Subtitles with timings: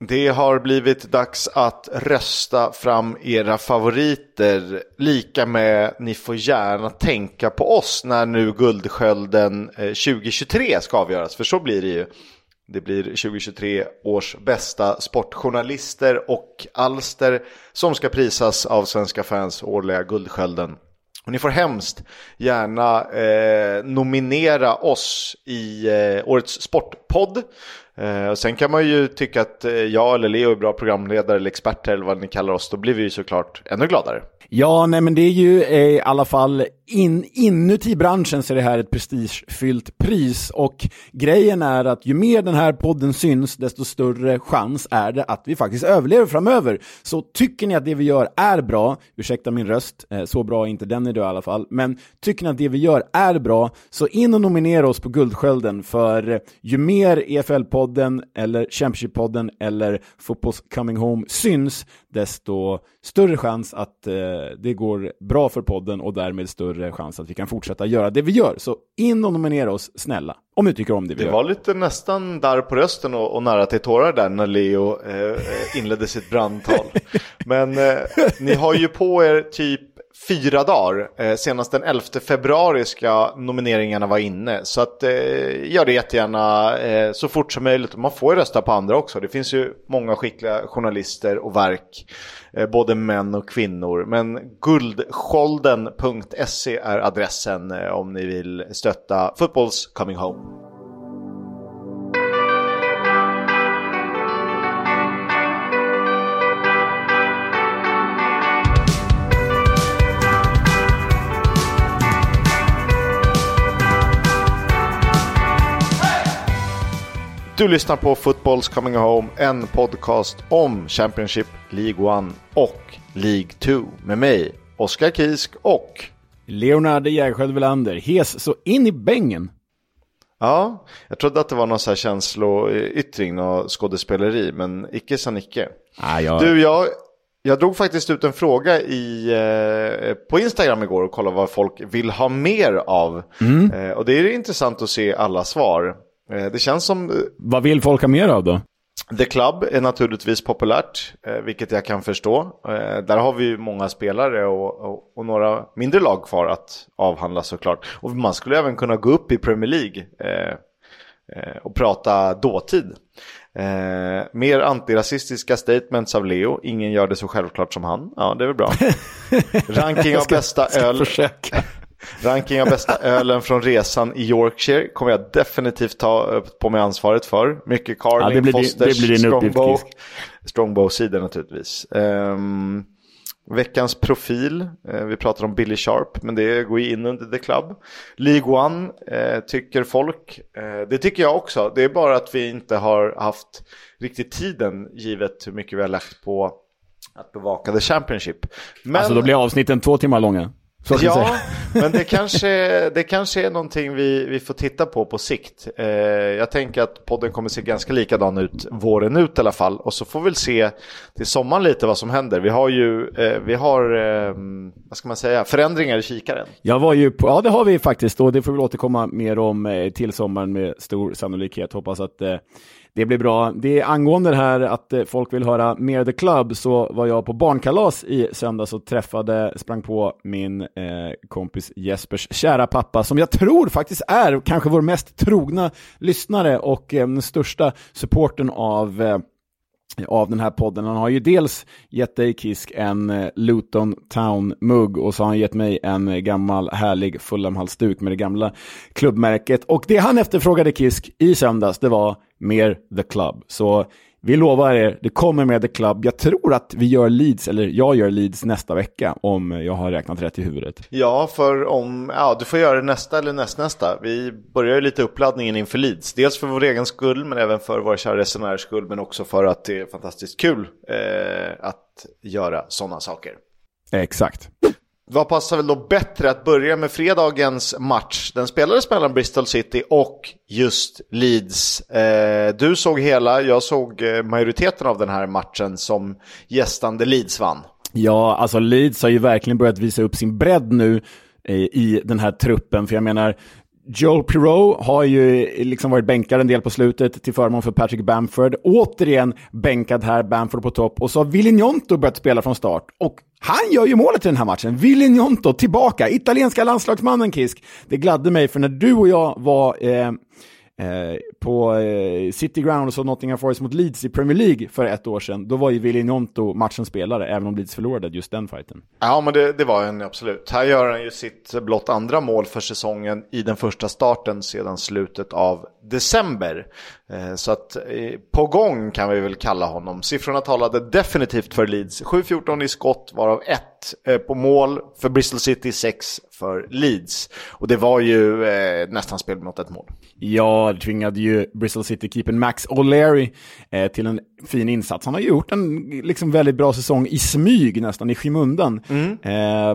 [0.00, 4.82] Det har blivit dags att rösta fram era favoriter.
[4.98, 11.36] Lika med ni får gärna tänka på oss när nu Guldskölden eh, 2023 ska avgöras.
[11.36, 12.06] För så blir det ju.
[12.66, 17.42] Det blir 2023 års bästa sportjournalister och alster
[17.72, 20.76] som ska prisas av svenska fans årliga Guldskölden.
[21.26, 22.02] Och ni får hemskt
[22.36, 27.42] gärna eh, nominera oss i eh, årets sportpodd.
[27.98, 31.50] Eh, sen kan man ju tycka att eh, jag eller Leo är bra programledare eller
[31.50, 32.70] experter eller vad ni kallar oss.
[32.70, 34.22] Då blir vi ju såklart ännu gladare.
[34.48, 38.56] Ja, nej men det är ju eh, i alla fall in, inuti branschen så är
[38.56, 43.56] det här ett prestigefyllt pris och grejen är att ju mer den här podden syns
[43.56, 46.78] desto större chans är det att vi faktiskt överlever framöver.
[47.02, 50.66] Så tycker ni att det vi gör är bra, ursäkta min röst, eh, så bra
[50.66, 53.38] är inte den idag i alla fall, men tycker ni att det vi gör är
[53.38, 60.00] bra så in och nominera oss på Guldskölden för ju mer EFL-podden eller Championship-podden eller
[60.18, 64.14] Fotbolls Coming Home syns desto större chans att eh,
[64.58, 68.22] det går bra för podden och därmed större chans att vi kan fortsätta göra det
[68.22, 68.54] vi gör.
[68.58, 70.36] Så in och nominera oss, snälla.
[70.56, 71.30] Om ni tycker om det vi det gör.
[71.30, 75.02] Det var lite nästan där på rösten och, och nära till tårar där när Leo
[75.02, 75.36] eh,
[75.76, 76.86] inledde sitt brandtal.
[77.46, 77.98] Men eh,
[78.40, 79.94] ni har ju på er typ
[80.28, 81.10] fyra dagar.
[81.18, 84.60] Eh, senast den 11 februari ska nomineringarna vara inne.
[84.64, 87.96] Så att, eh, gör det jättegärna eh, så fort som möjligt.
[87.96, 89.20] Man får ju rösta på andra också.
[89.20, 92.06] Det finns ju många skickliga journalister och verk.
[92.56, 94.04] Eh, både män och kvinnor.
[94.04, 100.63] Men guldskölden.se är adressen eh, om ni vill stötta Footballs Coming Home.
[117.56, 122.80] Du lyssnar på Footballs Coming Home, en podcast om Championship, League 1 och
[123.12, 126.04] League 2 med mig, Oskar Kisk och
[126.46, 129.50] Leonardo Jägersjö Welander, hes så in i bängen.
[130.40, 135.30] Ja, jag trodde att det var någon så här känsloyttring, någon skådespeleri, men icke sa
[135.30, 135.68] Nicke.
[135.98, 136.40] Ah, jag...
[136.40, 136.86] Du, jag,
[137.42, 141.80] jag drog faktiskt ut en fråga i, eh, på Instagram igår och kollade vad folk
[141.80, 143.22] vill ha mer av.
[143.40, 143.70] Mm.
[143.70, 145.96] Eh, och det är intressant att se alla svar.
[146.30, 147.10] Eh, det känns som...
[147.10, 148.60] Eh, Vad vill folk ha mer av då?
[149.18, 152.60] The Club är naturligtvis populärt, eh, vilket jag kan förstå.
[153.06, 157.42] Där har vi ju många spelare och, och, och, några mindre lag kvar att avhandla
[157.42, 157.86] såklart.
[158.00, 160.06] Och man skulle även kunna gå upp i Premier League
[161.62, 162.84] och prata dåtid.
[163.58, 168.12] Eh, mer antirasistiska statements av Leo, ingen gör det så självklart som han.
[168.16, 168.72] Ja, det är väl bra.
[169.82, 171.04] Ranking av bästa öl.
[172.22, 177.26] Ranking av bästa ölen från resan i Yorkshire kommer jag definitivt ta på mig ansvaret
[177.26, 177.60] för.
[177.66, 179.78] Mycket Carling, ja, det blir, Fosters, det blir Strongbow.
[180.44, 181.86] Strongbow-sidor naturligtvis.
[181.90, 182.84] Um,
[183.50, 187.38] veckans profil, uh, vi pratar om Billy Sharp, men det går ju in under The
[187.38, 187.64] Club.
[188.16, 191.72] League One uh, tycker folk, uh, det tycker jag också.
[191.74, 193.62] Det är bara att vi inte har haft
[194.00, 196.60] riktigt tiden givet hur mycket vi har lagt på
[197.14, 198.46] att bevaka The Championship.
[198.82, 198.96] Men...
[198.96, 200.52] Alltså då blir avsnitten två timmar långa.
[201.02, 201.36] Ja,
[201.74, 202.48] men det kanske,
[202.90, 205.68] det kanske är någonting vi, vi får titta på på sikt.
[205.76, 209.76] Eh, jag tänker att podden kommer se ganska likadan ut våren ut i alla fall.
[209.76, 210.70] Och så får vi väl se
[211.16, 212.40] till sommaren lite vad som händer.
[212.40, 214.34] Vi har ju, eh, vi har, eh,
[214.88, 216.46] vad ska man säga, förändringar i kikaren.
[216.62, 219.38] Jag var ju på, ja det har vi faktiskt och det får vi återkomma mer
[219.38, 221.72] om eh, till sommaren med stor sannolikhet.
[221.72, 222.36] Hoppas att eh,
[222.94, 223.52] det blir bra.
[223.52, 227.06] Det är angående det här att eh, folk vill höra mer The Club så var
[227.06, 230.68] jag på barnkalas i söndags och träffade, sprang på min eh,
[231.28, 236.94] kompis Jespers kära pappa som jag tror faktiskt är kanske vår mest trogna lyssnare och
[236.94, 239.18] eh, den största supporten av eh,
[240.08, 240.84] av den här podden.
[240.84, 245.38] Han har ju dels gett dig Kisk en eh, Luton Town-mugg och så har han
[245.38, 248.52] gett mig en eh, gammal härlig Fulham-halsduk med det gamla
[248.92, 249.64] klubbmärket.
[249.64, 253.44] Och det han efterfrågade Kisk i söndags, det var mer The Club.
[253.46, 253.86] Så
[254.26, 256.04] vi lovar er, det kommer med The Club.
[256.04, 259.90] Jag tror att vi gör Leeds, eller jag gör Leeds nästa vecka om jag har
[259.90, 260.80] räknat rätt i huvudet.
[260.88, 263.98] Ja, för om, ja du får göra det nästa eller nästnästa.
[264.02, 266.12] Vi börjar lite uppladdningen inför Leeds.
[266.12, 269.44] Dels för vår egen skull, men även för våra kära resenärers skull, men också för
[269.44, 273.32] att det är fantastiskt kul eh, att göra sådana saker.
[273.92, 274.50] Exakt.
[275.10, 278.32] Vad passar väl då bättre att börja med fredagens match?
[278.34, 281.80] Den spelades mellan Bristol City och just Leeds.
[281.80, 286.16] Eh, du såg hela, jag såg eh, majoriteten av den här matchen som
[286.48, 287.58] gästande Leeds vann.
[287.92, 291.02] Ja, alltså Leeds har ju verkligen börjat visa upp sin bredd nu
[291.48, 292.86] eh, i den här truppen.
[292.86, 293.36] För jag menar,
[293.86, 298.00] Joel Pirou har ju liksom varit bänkad en del på slutet till förmån för Patrick
[298.00, 298.56] Bamford.
[298.64, 301.02] Återigen bänkad här, Bamford på topp.
[301.02, 302.84] Och så har Villignonto börjat spela från start.
[303.00, 304.76] Och han gör ju målet i den här matchen.
[304.76, 307.64] Villignonto tillbaka, italienska landslagsmannen Kisk.
[307.88, 310.12] Det gladde mig, för när du och jag var eh,
[310.80, 314.84] Eh, på eh, City Ground och så Nottingham Forest mot Leeds i Premier League för
[314.84, 316.04] ett år sedan, då var ju Willy
[316.54, 318.82] matchens spelare, även om Leeds förlorade just den fighten.
[319.00, 320.50] Ja, men det, det var en absolut.
[320.50, 324.78] Här gör han ju sitt blott andra mål för säsongen i den första starten sedan
[324.78, 326.66] slutet av december.
[327.10, 327.82] Eh, så att eh,
[328.32, 330.02] på gång kan vi väl kalla honom.
[330.02, 332.02] Siffrorna talade definitivt för Leeds.
[332.02, 333.60] 7-14 i skott, varav 1
[334.08, 337.30] eh, på mål för Bristol City, 6 för Leeds.
[337.50, 339.86] Och det var ju eh, nästan spel mot ett mål.
[340.18, 343.34] Ja, det tvingade ju Bristol City-keepern Max O'Leary
[343.70, 345.06] eh, till en fin insats.
[345.06, 348.80] Han har gjort en liksom, väldigt bra säsong i smyg nästan, i skymundan.
[348.88, 349.18] Mm.
[349.22, 349.74] Eh,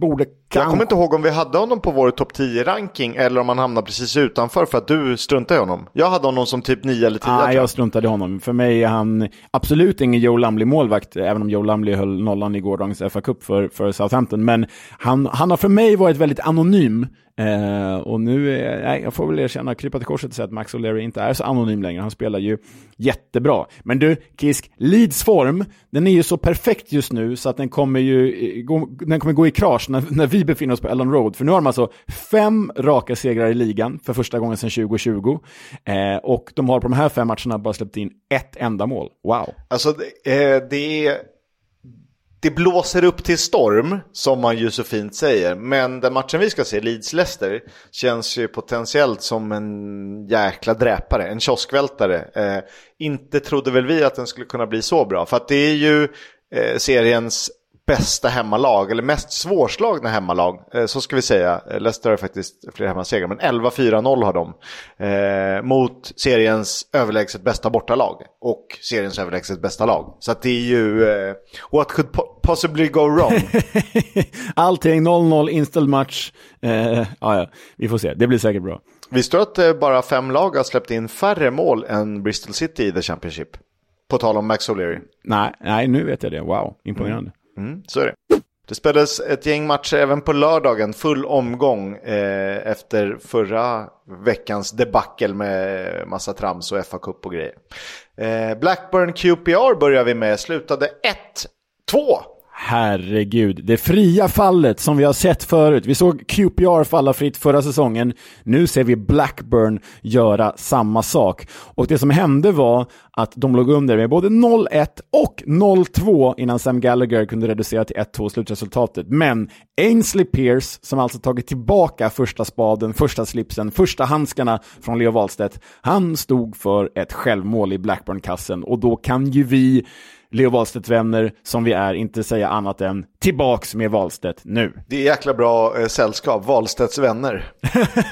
[0.00, 0.24] borde
[0.54, 3.58] jag kommer inte ihåg om vi hade honom på vår topp 10-ranking eller om han
[3.58, 5.86] hamnade precis utanför för att du struntade i honom.
[5.92, 7.32] Jag hade honom som typ 9 eller 10.
[7.32, 8.40] Nej, jag struntade i honom.
[8.40, 12.60] För mig är han absolut ingen Joe Lumley-målvakt, även om Joe Lumley höll nollan i
[12.60, 14.44] gårdagens FA-cup för, för Southampton.
[14.44, 14.66] Men
[14.98, 17.06] han, han har för mig varit väldigt anonym
[17.40, 20.52] Eh, och nu, är, nej, jag får väl erkänna, krypa till korset och säga att
[20.52, 22.00] Max O'Leary inte är så anonym längre.
[22.00, 22.58] Han spelar ju
[22.96, 23.66] jättebra.
[23.82, 27.68] Men du, Kisk, Leeds form, den är ju så perfekt just nu så att den
[27.68, 31.12] kommer ju gå, den kommer gå i krasch när, när vi befinner oss på Ellen
[31.12, 31.36] Road.
[31.36, 31.90] För nu har de alltså
[32.30, 35.38] fem raka segrar i ligan för första gången sedan 2020.
[35.84, 39.08] Eh, och de har på de här fem matcherna bara släppt in ett enda mål.
[39.24, 39.48] Wow.
[39.68, 39.92] Alltså,
[40.24, 41.16] det, eh, det är
[42.42, 45.54] det blåser upp till storm, som man ju så fint säger.
[45.54, 47.60] Men den matchen vi ska se, Leeds-Leicester,
[47.90, 52.28] känns ju potentiellt som en jäkla dräpare, en kioskvältare.
[52.34, 52.62] Eh,
[52.98, 55.74] inte trodde väl vi att den skulle kunna bli så bra, för att det är
[55.74, 56.08] ju
[56.54, 57.50] eh, seriens
[57.90, 61.60] bästa hemmalag, eller mest svårslagna hemmalag, eh, så ska vi säga.
[61.70, 64.54] Eh, Leicester har faktiskt fler hemmasegrar, men 11-4-0 har de.
[65.06, 70.16] Eh, mot seriens överlägset bästa bortalag och seriens överlägset bästa lag.
[70.20, 71.34] Så det är ju, eh,
[71.72, 72.08] what could
[72.42, 73.32] possibly go wrong?
[74.54, 76.32] Allting 0-0, inställd match.
[76.62, 78.80] Eh, ja, ja, vi får se, det blir säkert bra.
[79.10, 82.84] Visste du att eh, bara fem lag har släppt in färre mål än Bristol City
[82.84, 83.48] i The Championship?
[84.10, 84.98] På tal om Max O'Leary.
[85.24, 86.40] Nej, nej, nu vet jag det.
[86.40, 87.30] Wow, imponerande.
[87.30, 88.14] Mm, Mm, så är det.
[88.68, 93.88] Det spelades ett gäng matcher även på lördagen, full omgång eh, efter förra
[94.24, 97.54] veckans debacle med massa trams och FA-cup och grejer.
[98.16, 100.90] Eh, Blackburn QPR börjar vi med, slutade
[101.92, 102.18] 1-2
[102.62, 105.86] Herregud, det fria fallet som vi har sett förut.
[105.86, 108.12] Vi såg QPR falla fritt förra säsongen.
[108.42, 111.46] Nu ser vi Blackburn göra samma sak.
[111.74, 116.58] Och det som hände var att de låg under med både 0-1 och 0-2 innan
[116.58, 119.06] Sam Gallagher kunde reducera till 1-2 slutresultatet.
[119.08, 119.48] Men
[119.80, 125.60] Ainsley Pierce, som alltså tagit tillbaka första spaden, första slipsen, första handskarna från Leo Wahlstedt,
[125.80, 129.86] han stod för ett självmål i Blackburn-kassen och då kan ju vi
[130.32, 134.72] Leo Wahlstedt-vänner som vi är inte säga annat än tillbaks med Wahlstedt nu.
[134.88, 137.52] Det är jäkla bra eh, sällskap, Wahlstedts vänner.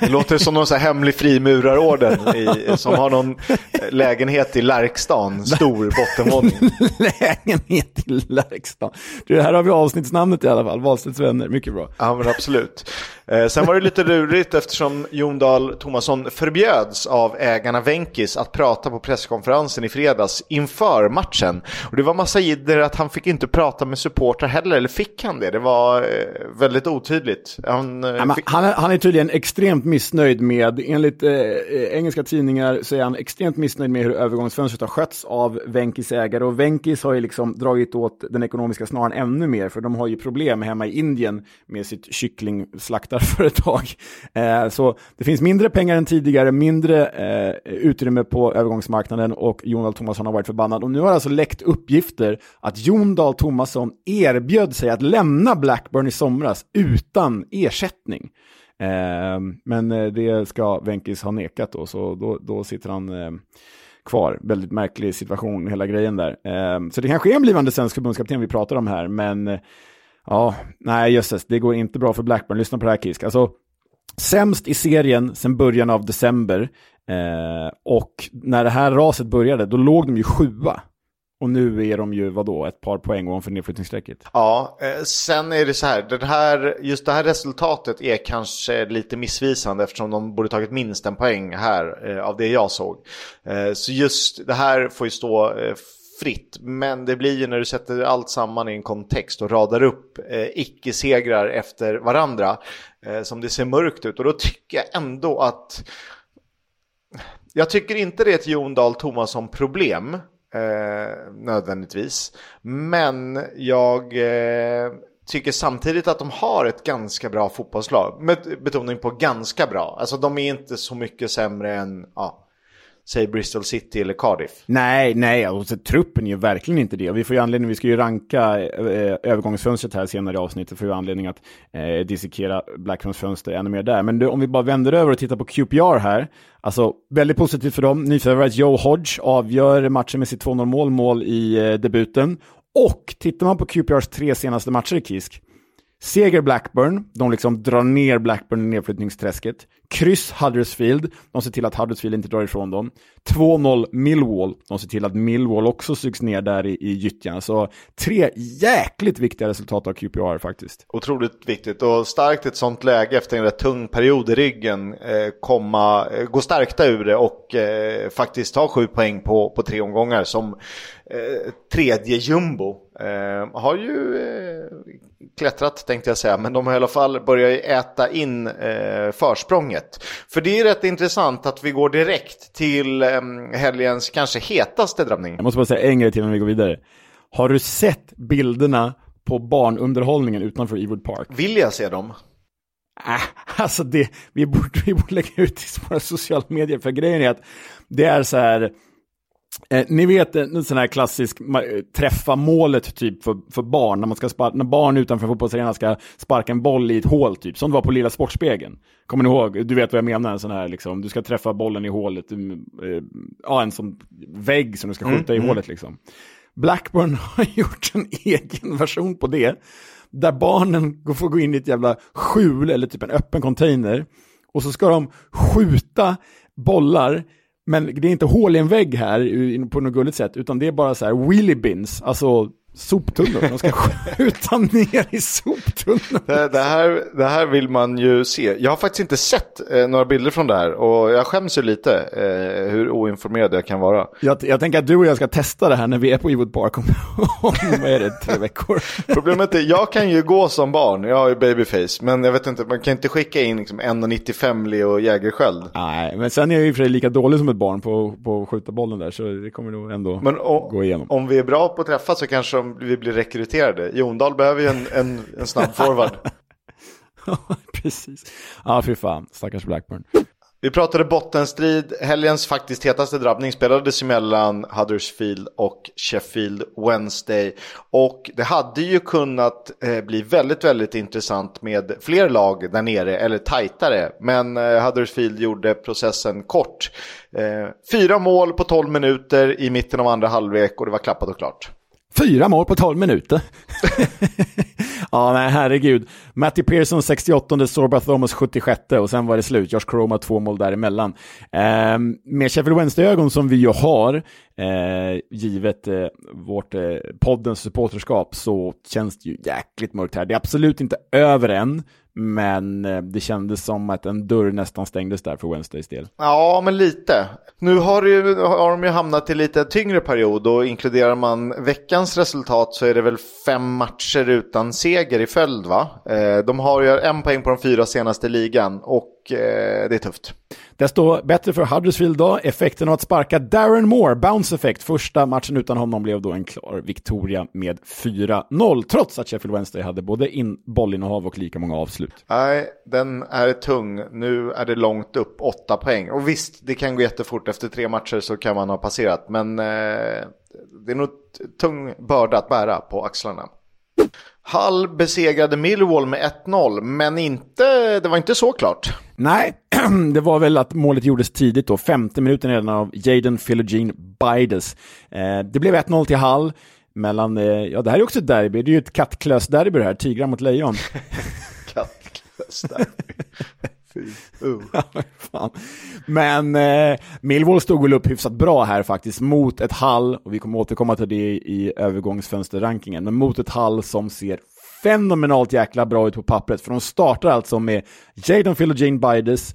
[0.01, 4.63] Det låter som någon så här hemlig frimurarorden i, som har någon eh, lägenhet i
[4.63, 6.71] Lärkstan, stor bottenvåning.
[6.99, 8.91] lägenhet i Lärkstan.
[9.27, 11.89] Det här har vi avsnittsnamnet i alla fall, Wahlstedts vänner, mycket bra.
[11.99, 12.91] Ja men absolut.
[13.29, 18.53] Eh, sen var det lite lurigt eftersom Jon Dahl Tomasson förbjöds av ägarna Venkis att
[18.53, 21.63] prata på presskonferensen i fredags inför matchen.
[21.91, 25.25] Och det var massa jidder att han fick inte prata med supportrar heller, eller fick
[25.25, 25.51] han det?
[25.51, 26.07] Det var eh,
[26.59, 27.57] väldigt otydligt.
[27.67, 28.51] Han, eh, fick...
[28.51, 31.33] han, han, är tydligen extremt missnöjd med, enligt eh,
[31.93, 36.45] engelska tidningar så är han extremt missnöjd med hur övergångsfönstret har skötts av Venkis ägare.
[36.45, 40.07] Och Venkis har ju liksom dragit åt den ekonomiska snaran ännu mer, för de har
[40.07, 42.15] ju problem hemma i Indien med sitt
[43.19, 43.89] mäklarföretag.
[44.35, 49.93] Eh, så det finns mindre pengar än tidigare, mindre eh, utrymme på övergångsmarknaden och Jon
[49.93, 50.85] Thomasson har varit förbannad.
[50.85, 56.07] Och nu har alltså läckt uppgifter att Jon Dahl Tomasson erbjöd sig att lämna Blackburn
[56.07, 58.31] i somras utan ersättning.
[58.81, 63.31] Eh, men eh, det ska Venkis ha nekat då, så då, då sitter han eh,
[64.05, 64.39] kvar.
[64.43, 66.31] Väldigt märklig situation, hela grejen där.
[66.45, 69.59] Eh, så det kanske är en blivande svensk förbundskapten vi pratar om här, men eh,
[70.31, 72.59] ja, nej jösses, det går inte bra för Blackburn.
[72.59, 73.23] Lyssna på det här Kisk.
[73.23, 73.51] Alltså,
[74.17, 76.69] sämst i serien sedan början av december.
[77.09, 80.83] Eh, och när det här raset började, då låg de ju sjua.
[81.41, 84.19] Och nu är de ju, vadå, ett par poäng ovanför nedflyttningsstrecket.
[84.33, 88.87] Ja, eh, sen är det så här, det här, just det här resultatet är kanske
[88.87, 92.97] lite missvisande eftersom de borde tagit minst en poäng här eh, av det jag såg.
[93.45, 95.75] Eh, så just det här får ju stå eh,
[96.21, 96.57] fritt.
[96.61, 100.19] Men det blir ju när du sätter allt samman i en kontext och radar upp
[100.31, 102.59] eh, icke-segrar efter varandra
[103.07, 104.19] eh, som det ser mörkt ut.
[104.19, 105.85] Och då tycker jag ändå att
[107.53, 110.15] jag tycker inte det är ett Jon Dahl Tomasson-problem
[110.55, 112.33] eh, nödvändigtvis.
[112.63, 114.93] Men jag eh,
[115.27, 118.23] tycker samtidigt att de har ett ganska bra fotbollslag.
[118.23, 119.97] Med betoning på ganska bra.
[120.01, 122.48] Alltså de är inte så mycket sämre än, ja,
[123.09, 124.51] säg Bristol City eller Cardiff.
[124.67, 127.13] Nej, nej, alltså, truppen är ju verkligen inte det.
[127.13, 130.89] Vi får ju anledning, vi ska ju ranka eh, övergångsfönstret här senare i avsnittet, får
[130.89, 134.03] ju anledning att eh, dissekera Blackburns fönster ännu mer där.
[134.03, 136.29] Men du, om vi bara vänder över och tittar på QPR här,
[136.61, 138.05] alltså väldigt positivt för dem.
[138.05, 142.39] Nyförvärvet Joe Hodge avgör matchen med sitt 2-0 mål, mål i eh, debuten.
[142.75, 145.43] Och tittar man på QPRs tre senaste matcher i Kisk,
[146.03, 149.57] Seger Blackburn, de liksom drar ner Blackburn i nedflyttningsträsket.
[149.91, 152.91] Kryss Huddersfield, de ser till att Huddersfield inte drar ifrån dem.
[153.31, 157.43] 2-0 Millwall, de ser till att Millwall också sugs ner där i, i gyttjan.
[157.43, 157.69] Så
[158.01, 160.87] tre jäkligt viktiga resultat av QPR faktiskt.
[160.89, 164.95] Otroligt viktigt och starkt ett sånt läge efter en rätt tung period i ryggen.
[164.95, 169.63] Eh, komma, eh, gå stärkta ur det och eh, faktiskt ta sju poäng på, på
[169.63, 170.55] tre omgångar som
[171.11, 172.77] eh, tredje jumbo.
[173.01, 174.67] Eh, har ju eh,
[175.39, 180.05] klättrat tänkte jag säga, men de har i alla fall börjat äta in eh, försprånget.
[180.29, 183.21] För det är rätt intressant att vi går direkt till eh,
[183.55, 185.35] helgens kanske hetaste drabbning.
[185.35, 186.77] Jag måste bara säga en grej till innan vi går vidare.
[187.31, 188.95] Har du sett bilderna
[189.27, 191.29] på barnunderhållningen utanför Ewood Park?
[191.31, 192.13] Vill jag se dem?
[193.07, 197.23] Äh, alltså det, vi borde, vi borde lägga ut i våra sociala medier, för grejen
[197.23, 197.41] är att
[197.89, 198.73] det är så här,
[199.71, 201.39] Eh, ni vet en sån här klassisk
[201.97, 205.97] träffa målet typ för, för barn, när, man ska sparka, när barn utanför fotbollsarenan ska
[206.17, 208.79] sparka en boll i ett hål typ, som det var på Lilla Sportspegeln.
[209.07, 209.67] Kommer ni ihåg?
[209.67, 212.33] Du vet vad jag menar, en sån här liksom, du ska träffa bollen i hålet,
[212.33, 212.39] eh,
[213.43, 215.49] ja en sån vägg som du ska skjuta mm, i mm.
[215.49, 215.99] hålet liksom.
[216.55, 219.63] Blackburn har gjort en egen version på det,
[220.11, 224.07] där barnen får gå in i ett jävla skjul eller typ en öppen container,
[224.53, 226.17] och så ska de skjuta
[226.57, 227.25] bollar
[227.69, 230.67] men det är inte hål i en vägg här på något gulligt sätt, utan det
[230.67, 233.49] är bara så här wheelie bins, alltså soptunnor.
[233.49, 233.73] De ska
[234.17, 236.21] skjuta ner i soptunnor.
[236.27, 238.57] Det, det, här, det här vill man ju se.
[238.59, 241.63] Jag har faktiskt inte sett eh, några bilder från det här och jag skäms ju
[241.63, 244.07] lite eh, hur oinformerad jag kan vara.
[244.21, 246.31] Jag, jag tänker att du och jag ska testa det här när vi är på
[246.31, 246.85] Ewood Park om,
[247.43, 248.83] om vad är det, tre veckor.
[249.15, 252.47] Problemet är, jag kan ju gå som barn, jag har ju babyface, men jag vet
[252.47, 255.65] inte, man kan inte skicka in liksom 1,95 Leo Jägerskiöld.
[255.75, 258.49] Nej, men sen är jag ju för lika dålig som ett barn på, på att
[258.49, 261.07] skjuta bollen där, så det kommer nog ändå men, och, gå igenom.
[261.11, 263.91] Om vi är bra på att träffa så kanske de vi blir rekryterade.
[263.95, 266.19] Jondal behöver ju en, en, en snabb forward.
[267.83, 268.25] Precis.
[268.65, 269.27] Ja, fy fan.
[269.33, 270.05] Stackars Blackburn.
[270.61, 271.93] Vi pratade bottenstrid.
[272.01, 277.55] Helgens faktiskt hetaste drabbning spelades mellan Huddersfield och Sheffield Wednesday.
[277.91, 283.19] Och det hade ju kunnat eh, bli väldigt, väldigt intressant med fler lag där nere,
[283.19, 284.13] eller tajtare.
[284.21, 286.91] Men eh, Huddersfield gjorde processen kort.
[287.37, 291.29] Eh, fyra mål på 12 minuter i mitten av andra halvlek och det var klappat
[291.29, 291.71] och klart.
[292.19, 293.41] Fyra mål på 12 minuter.
[295.13, 296.09] ja, nej, herregud.
[296.35, 299.73] Matty Pearson 68, Sorba Thomas 76 och sen var det slut.
[299.73, 301.15] Josh Croma två mål däremellan.
[301.53, 304.15] Eh, med Sheffield Wednesday-ögon som vi ju har,
[304.57, 306.81] eh, givet eh, vårt eh,
[307.21, 310.25] poddens supporterskap, så känns det ju jäkligt mörkt här.
[310.25, 311.83] Det är absolut inte över än,
[312.19, 316.09] men eh, det kändes som att en dörr nästan stängdes där för Wednesdays del.
[316.17, 317.27] Ja, men lite.
[317.59, 322.19] Nu har, ju, har de ju hamnat i lite tyngre period och inkluderar man veckans
[322.19, 325.89] resultat så är det väl fem matcher utan seger i följd va?
[326.11, 329.99] Eh, de har ju en poäng på de fyra senaste ligan och eh, det är
[329.99, 330.35] tufft.
[330.79, 332.39] Desto bättre för Huddersfield då.
[332.43, 334.83] Effekten av att sparka Darren Moore, bounce effect.
[334.83, 339.83] Första matchen utan honom blev då en klar Victoria med 4-0, trots att Sheffield Wednesday
[339.83, 342.25] hade både in bollinnehav och lika många avslut.
[342.27, 344.03] Nej, den är tung.
[344.13, 346.11] Nu är det långt upp, åtta poäng.
[346.11, 347.49] Och visst, det kan gå jättefort.
[347.49, 349.65] Efter tre matcher så kan man ha passerat, men eh,
[350.87, 351.09] det är nog
[351.61, 353.49] tung börda att bära på axlarna.
[354.53, 358.95] Hull besegrade Millwall med 1-0, men inte, det var inte så klart.
[359.21, 359.53] Nej,
[360.15, 364.77] det var väl att målet gjordes tidigt då, femte minuten redan av Jaden Philogene Bides.
[365.11, 366.53] Eh, det blev 1-0 till Hull
[366.95, 369.85] mellan, eh, ja det här är också ett derby, det är ju ett kattklös-derby det
[369.85, 370.75] här, tigrar mot lejon.
[371.75, 373.15] kattklös-derby.
[374.43, 374.63] uh.
[376.07, 380.39] Men eh, Millwall stod väl upp hyfsat bra här faktiskt mot ett Hall, och vi
[380.39, 384.39] kommer återkomma till det i övergångsfönsterrankingen, men mot ett Hall som ser
[384.83, 387.83] fenomenalt jäkla bra ut på pappret, för de startar alltså med
[388.15, 389.55] Jadon Philogene Bides,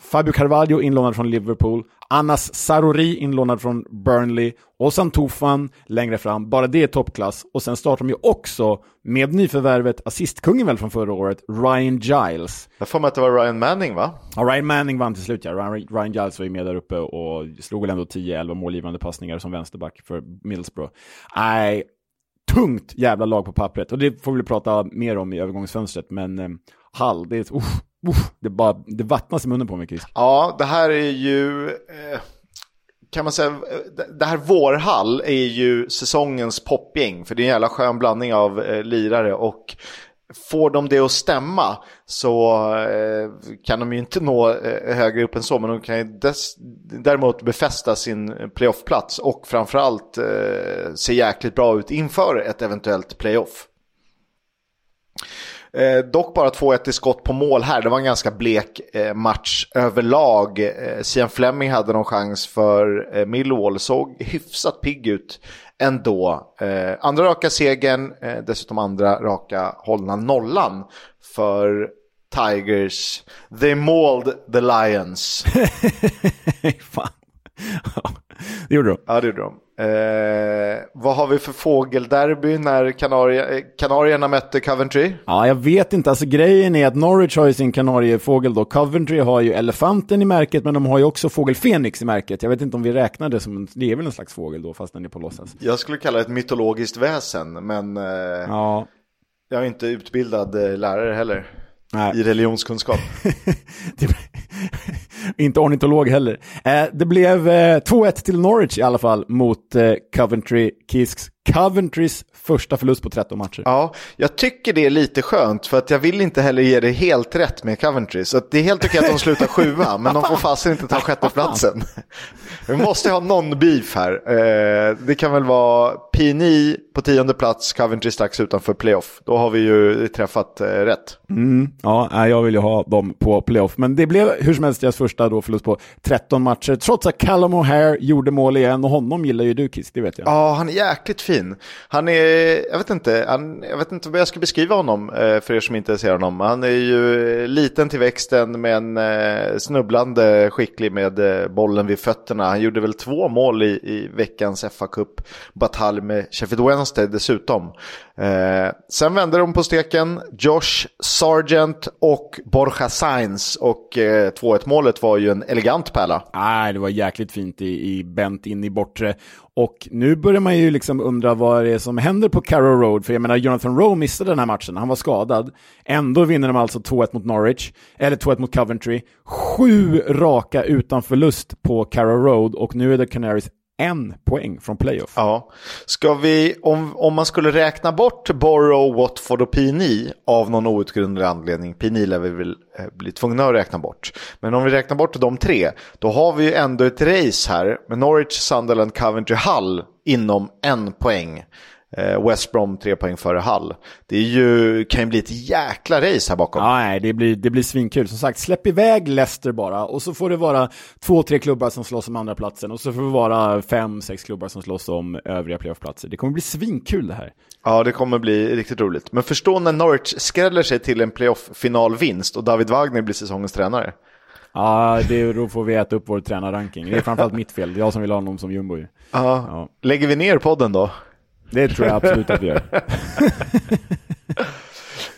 [0.00, 6.66] Fabio Carvalho inlånad från Liverpool, Anas Sarori inlånad från Burnley, Ozan Tufan längre fram, bara
[6.66, 7.46] det är toppklass.
[7.54, 12.68] Och sen startar de ju också med nyförvärvet, assistkungen väl från förra året, Ryan Giles.
[12.78, 14.10] Jag får mig att det var Ryan Manning va?
[14.36, 15.52] Ja, Ryan Manning vann till slut ja.
[15.52, 19.38] Ryan, Ryan Giles var ju med där uppe och slog väl ändå 10-11 målgivande passningar
[19.38, 20.92] som vänsterback för Middlesbrough.
[21.36, 21.84] Nej,
[22.52, 23.92] tungt jävla lag på pappret.
[23.92, 26.48] Och det får vi prata mer om i övergångsfönstret, men eh,
[26.92, 27.56] Hall, det är ett, uh,
[28.08, 30.02] uh, det, bara, det vattnas i munnen på mig, Chris.
[30.14, 31.68] Ja, det här är ju...
[31.68, 32.20] Eh,
[33.10, 37.24] kan man säga, eh, det här Vårhall är ju säsongens popgäng.
[37.24, 39.76] För det är en jävla skön blandning av eh, lirare och
[40.50, 43.30] får de det att stämma så eh,
[43.64, 45.58] kan de ju inte nå eh, högre upp än så.
[45.58, 46.54] Men de kan ju dess,
[47.04, 53.68] däremot befästa sin playoffplats och framförallt eh, se jäkligt bra ut inför ett eventuellt playoff.
[55.76, 57.82] Eh, dock bara 2-1 i skott på mål här.
[57.82, 60.58] Det var en ganska blek eh, match överlag.
[60.58, 63.78] Eh, Sian Fleming hade någon chans för eh, Millwall.
[63.78, 65.40] Såg hyfsat pigg ut
[65.82, 66.54] ändå.
[66.60, 70.84] Eh, andra raka segern, eh, dessutom andra raka hållna nollan
[71.34, 71.90] för
[72.34, 73.24] Tigers.
[73.60, 75.44] They mauled the Lions.
[76.80, 77.08] Fan.
[78.68, 78.98] det gjorde de.
[79.06, 79.54] Ja, det gjorde de.
[79.78, 85.12] Eh, vad har vi för fågelderby när Kanarie, Kanarierna mötte Coventry?
[85.26, 86.10] Ja, jag vet inte.
[86.10, 88.64] Alltså grejen är att Norwich har ju sin kanariefågel då.
[88.64, 92.42] Coventry har ju elefanten i märket, men de har ju också fågel Fenix i märket.
[92.42, 94.62] Jag vet inte om vi räknar det som, en, det är väl en slags fågel
[94.62, 95.56] då, fast den är på låtsas.
[95.58, 98.02] Jag skulle kalla det ett mytologiskt väsen, men eh,
[98.48, 98.86] ja.
[99.48, 101.63] jag är inte utbildad eh, lärare heller.
[101.94, 102.20] Nej.
[102.20, 103.00] I religionskunskap.
[105.38, 106.40] inte ornitolog heller.
[106.64, 111.28] Eh, det blev eh, 2-1 till Norwich i alla fall mot eh, Coventry Kisks.
[111.52, 113.62] Coventrys första förlust på 13 matcher.
[113.64, 116.90] Ja, jag tycker det är lite skönt för att jag vill inte heller ge det
[116.90, 118.24] helt rätt med Coventry.
[118.24, 121.00] Så det är helt okej att de slutar sjua, men de får fasen inte ta
[121.00, 121.82] sjätteplatsen.
[122.68, 124.12] Vi måste ha någon beef här.
[124.12, 129.20] Eh, det kan väl vara P9 på tionde plats, Coventry strax utanför playoff.
[129.24, 131.18] Då har vi ju träffat eh, rätt.
[131.30, 133.78] Mm, ja, jag vill ju ha dem på playoff.
[133.78, 136.76] Men det blev hur som helst deras första då förlust på 13 matcher.
[136.76, 140.18] Trots att Callum O'Hare gjorde mål igen och honom gillar ju du Kiss, det vet
[140.18, 140.28] jag.
[140.28, 141.56] Ja, han är jäkligt fin.
[141.88, 145.10] Han är, Eh, jag vet inte, han, jag vet inte vad jag ska beskriva honom
[145.10, 146.40] eh, för er som inte ser honom.
[146.40, 148.98] Han är ju eh, liten till växten men
[149.60, 152.44] snubblande skicklig med bollen vid fötterna.
[152.44, 155.20] Han gjorde väl två mål i, i veckans fa Cup
[155.52, 157.72] batalj med Sheffield Wednesday dessutom.
[158.16, 165.02] Eh, sen vände de på steken, Josh Sargent och Borja Sainz och eh, 2-1 målet
[165.02, 166.24] var ju en elegant pärla.
[166.34, 169.14] Nej, det var jäkligt fint i, i bent in i bortre.
[169.56, 173.04] Och nu börjar man ju liksom undra vad det är som händer på Carrow Road.
[173.04, 175.54] För jag menar, Jonathan Rowe missade den här matchen, han var skadad.
[175.84, 179.00] Ändå vinner de alltså 2-1 mot Norwich, eller 2-1 mot Coventry.
[179.24, 184.76] Sju raka utan förlust på Carrow Road och nu är det Canaries en poäng från
[184.76, 185.12] playoff.
[185.16, 185.50] Ja.
[185.86, 191.24] Ska vi, om, om man skulle räkna bort Borough, Watford och Pini av någon outgrundlig
[191.24, 194.12] anledning, Pini lär vi väl eh, bli tvungna att räkna bort.
[194.40, 197.78] Men om vi räknar bort de tre, då har vi ju ändå ett race här
[197.88, 201.44] med Norwich, Sunderland, Coventry, Hull inom en poäng.
[201.96, 203.74] Eh, West Brom tre poäng före Hull.
[204.06, 206.62] Det är ju, kan ju bli ett jäkla race här bakom.
[206.62, 208.08] Ja, nej, det blir, det blir svinkul.
[208.08, 210.68] Som sagt, släpp iväg Leicester bara och så får det vara
[211.00, 214.24] två, tre klubbar som slåss om andra platsen och så får det vara fem, sex
[214.24, 216.08] klubbar som slåss om övriga playoffplatser.
[216.08, 217.32] Det kommer bli svinkul det här.
[217.64, 219.12] Ja, det kommer bli riktigt roligt.
[219.12, 223.92] Men förstå när Norwich skräller sig till en playoff-finalvinst och David Wagner blir säsongens tränare.
[224.54, 226.90] Ja, det, då får vi äta upp vår tränarranking.
[226.90, 228.76] Det är framförallt mitt fel, jag som vill ha honom som jumbo.
[228.76, 228.86] Ja.
[229.12, 229.68] ja.
[229.82, 230.90] Lägger vi ner podden då?
[231.54, 232.62] Det tror jag absolut att vi gör.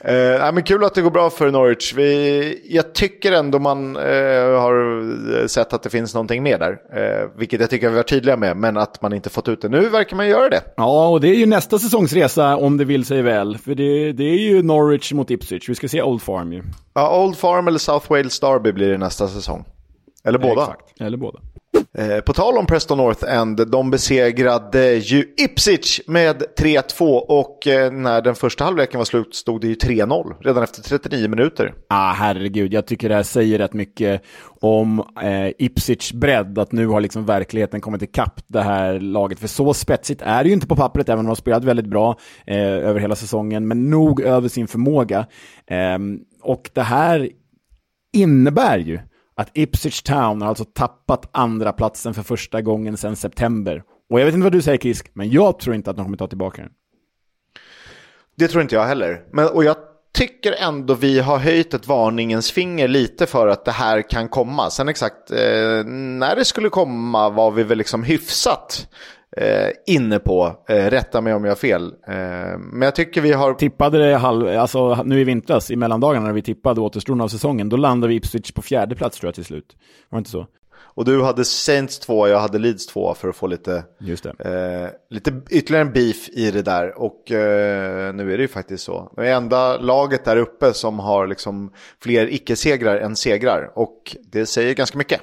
[0.01, 1.95] Eh, men kul att det går bra för Norwich.
[1.95, 4.03] Vi, jag tycker ändå man eh,
[4.61, 6.79] har sett att det finns någonting mer där.
[6.93, 9.69] Eh, vilket jag tycker vi var tydliga med, men att man inte fått ut det.
[9.69, 10.61] Nu verkar man göra det.
[10.77, 13.59] Ja, och det är ju nästa säsongsresa om det vill sig väl.
[13.59, 15.69] För det, det är ju Norwich mot Ipswich.
[15.69, 16.63] Vi ska se Old Farm ju.
[16.95, 19.65] Ja, Old Farm eller South Wales Derby blir det nästa säsong.
[20.25, 20.63] Eller båda.
[20.63, 21.01] Exakt.
[21.01, 21.39] Eller båda.
[21.99, 27.93] Eh, på tal om Preston North End, de besegrade ju Ipswich med 3-2 och eh,
[27.93, 31.75] när den första halvleken var slut stod det ju 3-0 redan efter 39 minuter.
[31.89, 34.23] Ah, herregud, jag tycker det här säger rätt mycket
[34.61, 39.39] om eh, Ipswich bredd, att nu har liksom verkligheten kommit ikapp det här laget.
[39.39, 41.87] För så spetsigt är det ju inte på pappret, även om de har spelat väldigt
[41.87, 45.27] bra eh, över hela säsongen, men nog över sin förmåga.
[45.67, 45.99] Eh,
[46.43, 47.31] och det här
[48.13, 48.99] innebär ju
[49.37, 53.83] att Ipswich Town har alltså tappat andra platsen för första gången sedan september.
[54.11, 56.17] Och jag vet inte vad du säger Kisk, men jag tror inte att de kommer
[56.17, 56.71] ta tillbaka den.
[58.37, 59.23] Det tror inte jag heller.
[59.33, 59.77] Men, och jag
[60.15, 64.71] tycker ändå vi har höjt ett varningens finger lite för att det här kan komma.
[64.71, 68.89] Sen exakt eh, när det skulle komma var vi väl liksom hyfsat
[69.37, 70.65] eh, inne på.
[70.69, 71.85] Eh, rätta mig om jag har fel.
[72.09, 73.55] Eh, men jag tycker vi har...
[73.55, 77.69] Tippade det halv, alltså nu i vintras, i mellandagarna när vi tippade återstoden av säsongen,
[77.69, 79.77] då landade vi Ipswich på fjärde plats tror jag till slut.
[80.11, 80.47] Var det inte så?
[80.97, 83.85] Och du hade Saints 2, jag hade Leeds 2 för att få lite,
[84.39, 86.99] eh, lite ytterligare en beef i det där.
[86.99, 89.13] Och eh, nu är det ju faktiskt så.
[89.17, 91.73] Det är enda laget där uppe som har liksom
[92.03, 93.73] fler icke-segrar än segrar.
[93.75, 95.21] Och det säger ganska mycket.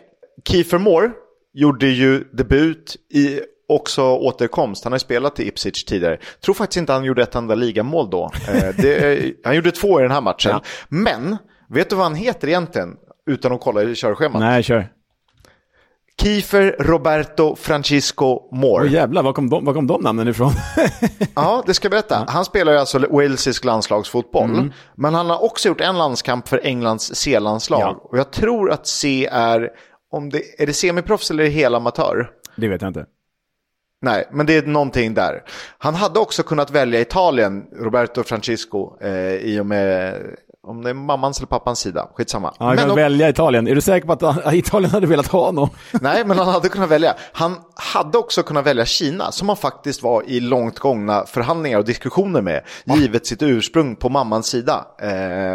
[0.47, 1.11] Kiefer Moore
[1.53, 3.39] gjorde ju debut i
[3.75, 4.83] också återkomst.
[4.83, 6.17] Han har spelat i Ipswich tidigare.
[6.45, 8.31] Tror faktiskt inte han gjorde ett enda ligamål då.
[8.47, 10.51] Eh, det, han gjorde två i den här matchen.
[10.51, 10.61] Ja.
[10.89, 11.37] Men,
[11.69, 12.95] vet du vad han heter egentligen?
[13.29, 14.39] Utan att kolla i körschemat.
[14.39, 14.89] Nej, kör.
[16.21, 18.85] Kiefer Roberto Francisco Moore.
[18.85, 20.51] Åh jävlar, var kom, de, var kom de namnen ifrån?
[21.35, 22.25] ja, det ska jag berätta.
[22.27, 24.49] Han spelar ju alltså walesisk landslagsfotboll.
[24.49, 24.71] Mm.
[24.95, 27.81] Men han har också gjort en landskamp för Englands C-landslag.
[27.81, 27.99] Ja.
[28.03, 29.69] Och jag tror att C är,
[30.11, 32.29] om det, är det semiproffs eller är det amatör?
[32.55, 33.05] Det vet jag inte.
[34.03, 35.43] Nej, men det är någonting där.
[35.77, 40.15] Han hade också kunnat välja Italien, Roberto Francisco, eh, i och med
[40.67, 42.53] om det är mammans eller pappans sida, skitsamma.
[42.59, 42.95] Han kan om...
[42.95, 43.67] välja Italien.
[43.67, 45.69] Är du säker på att Italien hade velat ha honom?
[46.01, 47.15] Nej, men han hade kunnat välja.
[47.33, 51.85] Han hade också kunnat välja Kina, som han faktiskt var i långt gångna förhandlingar och
[51.85, 52.95] diskussioner med, Va?
[52.95, 54.85] givet sitt ursprung på mammans sida.
[55.01, 55.09] Eh,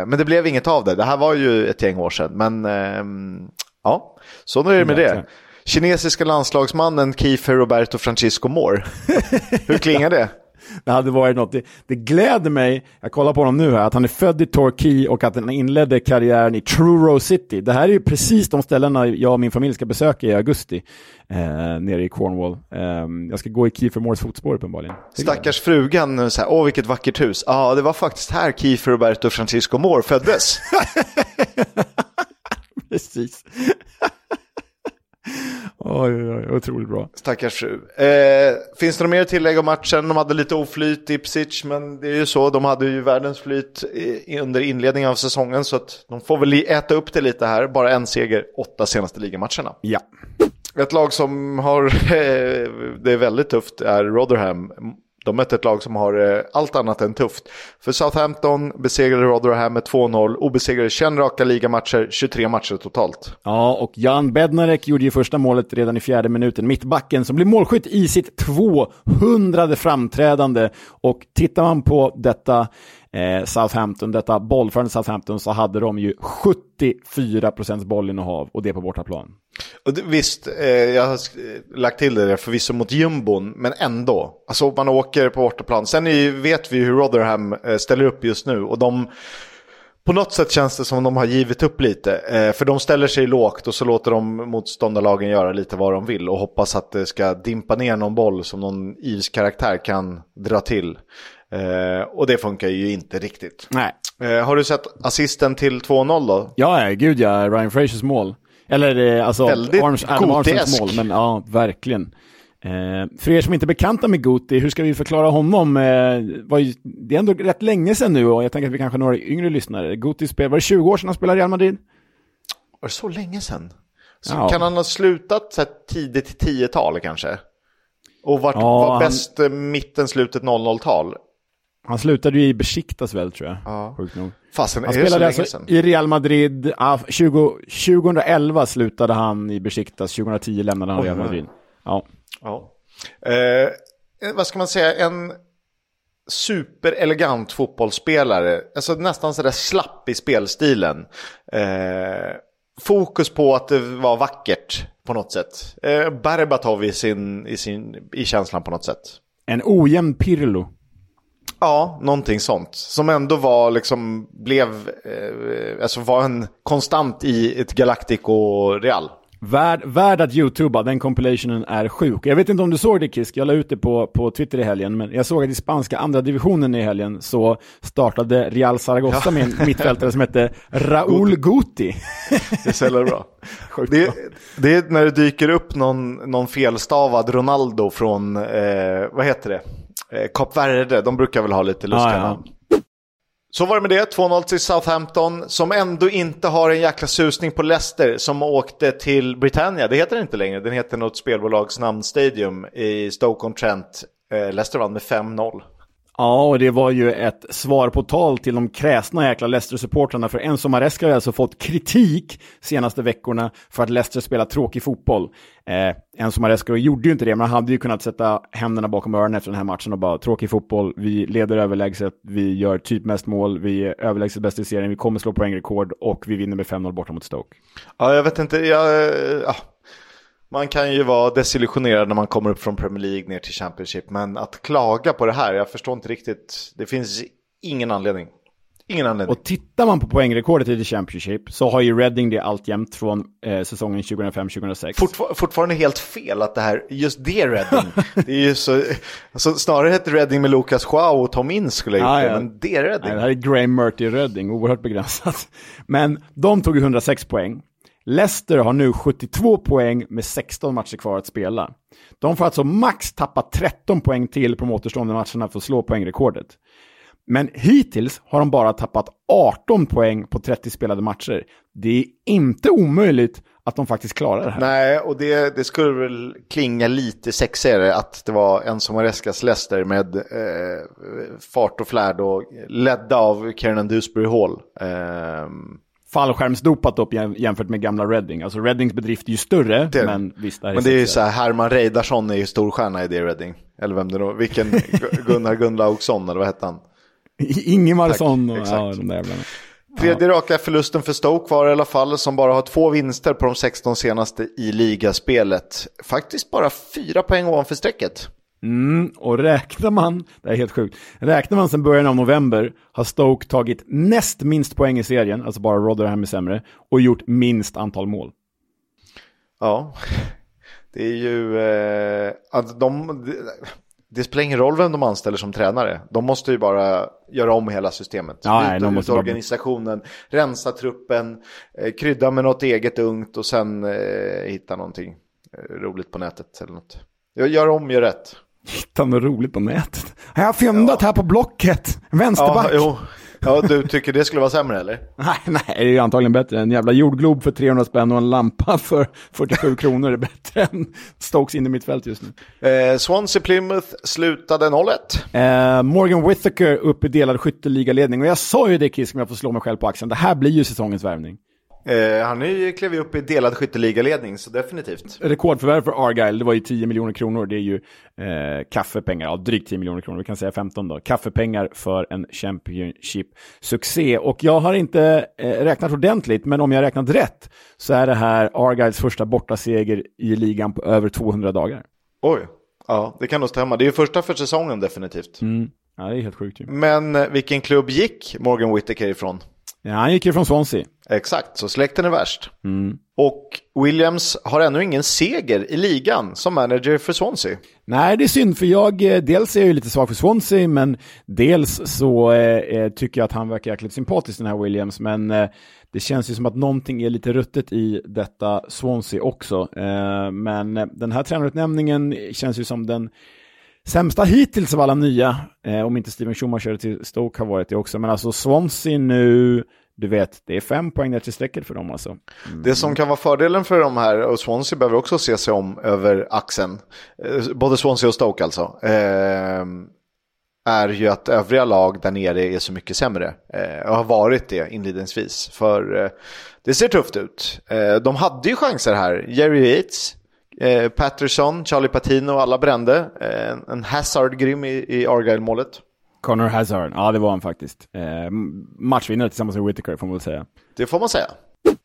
[0.06, 0.94] men det blev inget av det.
[0.94, 3.04] Det här var ju ett gäng år sedan, men eh,
[3.84, 5.24] ja, så är det med det.
[5.68, 8.84] Kinesiska landslagsmannen Kiefer Roberto Francisco Moore.
[9.66, 10.28] Hur klingar det?
[10.84, 11.52] det hade varit något.
[11.52, 14.46] Det, det gläder mig, jag kollar på honom nu här, att han är född i
[14.46, 17.60] Torquay och att han inledde karriären i Truro City.
[17.60, 20.82] Det här är ju precis de ställena jag och min familj ska besöka i augusti,
[21.28, 21.36] eh,
[21.80, 22.52] nere i Cornwall.
[22.52, 24.96] Eh, jag ska gå i Kiefer Moores fotspår uppenbarligen.
[25.14, 27.44] Stackars frugan, så här, åh vilket vackert hus.
[27.46, 30.58] Ja, det var faktiskt här Kiefer Roberto Francisco Moore föddes.
[32.90, 33.44] precis.
[36.00, 37.08] Oj, oj, otroligt bra.
[37.14, 37.80] Stackars fru.
[37.96, 40.08] Eh, finns det något mer tillägg om matchen?
[40.08, 42.50] De hade lite oflyt i Ipswich, men det är ju så.
[42.50, 43.84] De hade ju världens flyt
[44.40, 47.68] under inledningen av säsongen, så att de får väl äta upp det lite här.
[47.68, 49.74] Bara en seger, åtta senaste ligamatcherna.
[49.80, 50.00] Ja.
[50.78, 51.82] Ett lag som har
[53.04, 54.72] det är väldigt tufft är Rotherham
[55.28, 57.48] de mötte ett lag som har eh, allt annat än tufft.
[57.80, 63.36] För Southampton besegrade Rotherham med 2-0, obesegrade 21 raka ligamatcher, 23 matcher totalt.
[63.44, 66.66] Ja, och Jan Bednarek gjorde ju första målet redan i fjärde minuten.
[66.66, 70.68] Mittbacken som blir målskytt i sitt 200 framträdande.
[71.00, 72.68] Och tittar man på detta
[73.12, 78.80] eh, Southampton, detta bollförande Southampton, så hade de ju 74 procents bollinnehav och det på
[78.80, 79.34] bortaplan.
[79.84, 81.18] Och visst, eh, jag har
[81.76, 84.34] lagt till det där förvisso mot jumbon, men ändå.
[84.48, 85.86] Alltså man åker på bortaplan.
[85.86, 89.08] Sen är, vet vi hur Rotherham eh, ställer upp just nu och de
[90.08, 92.16] på något sätt känns det som de har givit upp lite.
[92.16, 96.06] Eh, för de ställer sig lågt och så låter de motståndarlagen göra lite vad de
[96.06, 100.20] vill och hoppas att det ska dimpa ner någon boll som någon Ivs karaktär kan
[100.36, 100.98] dra till.
[101.52, 103.66] Eh, och det funkar ju inte riktigt.
[103.70, 103.92] Nej.
[104.22, 106.52] Eh, har du sett assisten till 2-0 då?
[106.56, 107.48] Ja, gud ja.
[107.48, 108.34] Ryan Frasers mål.
[108.68, 112.14] Eller eh, alltså Väldigt Arms, Adam Armstrongs mål, men ja, verkligen.
[112.60, 115.76] Eh, för er som inte är bekanta med Guti, hur ska vi förklara honom?
[115.76, 115.82] Eh,
[116.44, 116.74] var
[117.08, 119.18] det är ändå rätt länge sedan nu och jag tänker att vi kanske har några
[119.18, 119.96] yngre lyssnare.
[119.96, 121.76] Guti spelade, var det 20 år sedan han spelade i Real Madrid?
[122.80, 123.72] Var det så länge sedan?
[124.20, 124.48] Så ja.
[124.48, 127.38] Kan han ha slutat så här, tidigt 10-tal kanske?
[128.22, 129.70] Och varit, ja, var bäst han...
[129.70, 131.14] mitten, slutet 00-tal?
[131.88, 133.58] Han slutade ju i Besiktas väl tror jag.
[133.64, 133.94] Ja.
[133.96, 134.30] Sjukt nog.
[134.54, 136.72] Fasen, han spelade alltså i Real Madrid.
[136.76, 141.46] Ah, 20, 2011 slutade han i Besiktas, 2010 lämnade han oh, Real Madrid.
[141.84, 142.06] Ja.
[142.40, 142.72] ja.
[143.26, 143.70] Eh,
[144.34, 145.32] vad ska man säga, en
[146.30, 148.60] superelegant fotbollsspelare.
[148.74, 151.06] Alltså nästan sådär slapp i spelstilen.
[151.52, 152.36] Eh,
[152.80, 155.76] fokus på att det var vackert på något sätt.
[155.82, 159.00] Eh, Berbatov i, sin, i, sin, i känslan på något sätt.
[159.46, 160.68] En ojämn Pirlo.
[161.60, 162.74] Ja, någonting sånt.
[162.74, 164.68] Som ändå var liksom, blev,
[165.04, 169.10] eh, alltså var en konstant i ett Galactico-Real.
[169.40, 172.26] Värd, värd att youtuba, den compilationen är sjuk.
[172.26, 174.58] Jag vet inte om du såg det Kisk, jag la ut det på, på Twitter
[174.58, 178.78] i helgen, men jag såg att i spanska andra divisionen i helgen så startade Real
[178.78, 179.30] Zaragoza ja.
[179.30, 181.96] med en mittfältare som hette Raúl Guti.
[182.64, 183.26] det så bra.
[183.88, 184.14] det,
[184.56, 189.60] det är när det dyker upp någon, någon felstavad Ronaldo från, eh, vad heter det?
[190.12, 192.42] Eh, Kap Verde, de brukar väl ha lite lustiga namn.
[192.44, 192.78] Ja, ja.
[193.50, 197.50] Så var det med det, 2-0 till Southampton som ändå inte har en jäkla susning
[197.50, 199.88] på Leicester som åkte till Britannia.
[199.88, 204.04] Det heter det inte längre, den heter något spelbolags namn Stadium i Stoke-on-Trent.
[204.32, 205.62] Eh, Leicester vann med 5-0.
[206.20, 210.28] Ja, och det var ju ett svar på tal till de kräsna jäkla Leicester-supportrarna.
[210.28, 215.28] För Enzo Maresca har alltså fått kritik senaste veckorna för att Leicester spelar tråkig fotboll.
[215.66, 219.14] Eh, Enzo Maresca gjorde ju inte det, men han hade ju kunnat sätta händerna bakom
[219.14, 223.04] öronen efter den här matchen och bara tråkig fotboll, vi leder överlägset, vi gör typ
[223.04, 226.56] mest mål, vi är överlägset bäst i serien, vi kommer slå poängrekord och vi vinner
[226.56, 227.56] med 5-0 borta mot Stoke.
[227.98, 229.12] Ja, jag vet inte, jag,
[229.44, 229.54] ja.
[230.50, 234.10] Man kan ju vara desillusionerad när man kommer upp från Premier League ner till Championship,
[234.10, 236.72] men att klaga på det här, jag förstår inte riktigt.
[236.76, 237.22] Det finns
[237.62, 238.28] ingen anledning.
[238.90, 239.36] Ingen anledning.
[239.36, 243.24] Och tittar man på poängrekordet i The Championship så har ju Reading det alltjämt från
[243.46, 244.92] eh, säsongen 2005-2006.
[244.98, 248.82] Fortfar fortfarande helt fel att det här, just det Reading, det är ju så,
[249.32, 252.58] alltså, snarare hette Reading med Lucas Joao och Tom Ince skulle jag gjort det, men
[252.58, 253.08] det är Reading.
[253.08, 255.48] Nej, det här är Graham Murty Reading, oerhört begränsat.
[255.86, 257.62] Men de tog 106 poäng.
[258.08, 261.70] Leicester har nu 72 poäng med 16 matcher kvar att spela.
[262.18, 265.82] De får alltså max tappa 13 poäng till på de återstående matcherna för att slå
[265.82, 266.46] poängrekordet.
[267.26, 271.44] Men hittills har de bara tappat 18 poäng på 30 spelade matcher.
[271.74, 274.60] Det är inte omöjligt att de faktiskt klarar det här.
[274.60, 279.02] Nej, och det, det skulle väl klinga lite sexigare att det var en som har
[279.02, 280.22] Marescas Leicester med eh,
[281.54, 284.60] fart och flärd och ledda av Kiernan Dewsbury Hall.
[284.80, 285.48] Eh,
[286.12, 288.42] fallskärmsdopat upp jämfört med gamla Reading.
[288.42, 290.62] Alltså Readings bedrift är ju större, det, men visst.
[290.62, 293.54] Det men det är ju så här, Herman Reidarsson är ju storstjärna i det Reading.
[293.82, 294.70] Eller vem det då, vilken
[295.26, 296.78] Gunnar Gunnlaugsson, eller vad hette han?
[297.64, 299.42] Ingemarsson och ja, de där jävlarna.
[300.00, 303.46] Tredje raka förlusten för Stoke var i alla fall, som bara har två vinster på
[303.46, 305.86] de 16 senaste i ligaspelet.
[306.04, 308.28] Faktiskt bara fyra poäng ovanför strecket.
[308.62, 313.04] Mm, och räknar man, det är helt sjukt, räknar man sedan början av november har
[313.04, 317.76] Stoke tagit näst minst poäng i serien, alltså bara Rotherham är sämre, och gjort minst
[317.76, 318.32] antal mål.
[319.60, 319.94] Ja,
[320.92, 323.24] det är ju, eh, att de,
[324.08, 326.00] det, spelar ingen roll vem de anställer som tränare.
[326.10, 328.38] De måste ju bara göra om hela systemet.
[328.42, 330.08] Ja, Byta nej, de ut organisationen, bara...
[330.28, 331.42] rensa truppen,
[331.78, 335.16] eh, krydda med något eget ungt och sen eh, hitta någonting
[335.52, 336.98] eh, roligt på nätet eller något.
[337.34, 338.36] Gör om, gör rätt.
[338.68, 340.14] Hitta något roligt på nätet.
[340.34, 341.06] Jag har fyndat ja.
[341.06, 341.98] här på Blocket.
[342.10, 342.70] Vänsterback.
[342.72, 342.98] Ja.
[343.40, 344.98] Ja, du tycker det skulle vara sämre eller?
[345.16, 346.60] nej, nej, det är ju antagligen bättre.
[346.60, 350.86] En jävla jordglob för 300 spänn och en lampa för 47 kronor är bättre än
[351.18, 352.22] Stokes in i mitt fält just
[352.60, 352.68] nu.
[352.68, 355.78] Eh, Swansea Plymouth slutade 0-1.
[355.78, 358.20] Eh, Morgan Whittaker upp i delad skytteligaledning.
[358.20, 360.08] Och jag sa ju det Kisk, om jag får slå mig själv på axeln.
[360.08, 361.36] Det här blir ju säsongens värvning.
[361.84, 365.18] Eh, han är klev ju upp i delad skytteligaledning, så definitivit.
[365.20, 367.46] Rekordförvärv för Argyle, det var ju 10 miljoner kronor.
[367.46, 367.74] Det är ju
[368.16, 371.00] eh, kaffepengar, ja drygt 10 miljoner kronor, vi kan säga 15 då.
[371.00, 374.18] Kaffepengar för en Championship-succé.
[374.18, 378.06] Och jag har inte eh, räknat ordentligt, men om jag har räknat rätt så är
[378.06, 381.84] det här Argyles första bortaseger i ligan på över 200 dagar.
[382.22, 382.40] Oj,
[382.88, 383.76] ja det kan nog stämma.
[383.76, 385.42] Det är ju första för säsongen definitivt.
[385.42, 385.70] Mm.
[385.96, 386.66] Ja, det är helt sjukt ju.
[386.66, 389.38] Men eh, vilken klubb gick Morgan Whittaker ifrån?
[389.82, 390.84] Ja, han gick ju från Swansea.
[391.10, 392.50] Exakt, så släkten är värst.
[392.64, 392.98] Mm.
[393.16, 393.44] Och
[393.84, 397.56] Williams har ännu ingen seger i ligan som manager för Swansea.
[397.84, 400.68] Nej, det är synd, för jag, eh, dels är jag ju lite svag för Swansea,
[400.68, 405.00] men dels så eh, eh, tycker jag att han verkar jäkligt sympatisk den här Williams,
[405.00, 405.48] men eh,
[405.92, 409.68] det känns ju som att någonting är lite ruttet i detta Swansea också.
[409.76, 413.10] Eh, men eh, den här tränarutnämningen känns ju som den
[413.88, 417.76] sämsta hittills av alla nya, eh, om inte Steven Schumacher till Stoke har varit det
[417.76, 417.98] också.
[417.98, 419.64] Men alltså Swansea nu,
[419.96, 422.08] du vet, det är fem poäng ner till strecket för dem alltså.
[422.08, 422.62] Mm.
[422.62, 425.78] Det som kan vara fördelen för de här, och Swansea behöver också se sig om
[425.78, 426.78] över axeln,
[427.24, 429.64] eh, både Swansea och Stoke alltså, eh,
[430.68, 433.34] är ju att övriga lag där nere är så mycket sämre.
[433.54, 435.48] Eh, och har varit det inledningsvis.
[435.48, 436.10] För eh,
[436.64, 437.60] det ser tufft ut.
[437.68, 439.24] Eh, de hade ju chanser här.
[439.28, 440.16] Jerry Yates,
[440.60, 443.10] Eh, Patterson, Charlie Patino, alla brände.
[443.20, 445.68] Eh, en Hazard grym i, i Argyle-målet.
[446.20, 447.88] Connor Hazard, ja det var han faktiskt.
[447.94, 448.30] Eh,
[448.78, 450.46] matchvinnare tillsammans med Whitaker får man väl säga.
[450.76, 451.26] Det får man säga.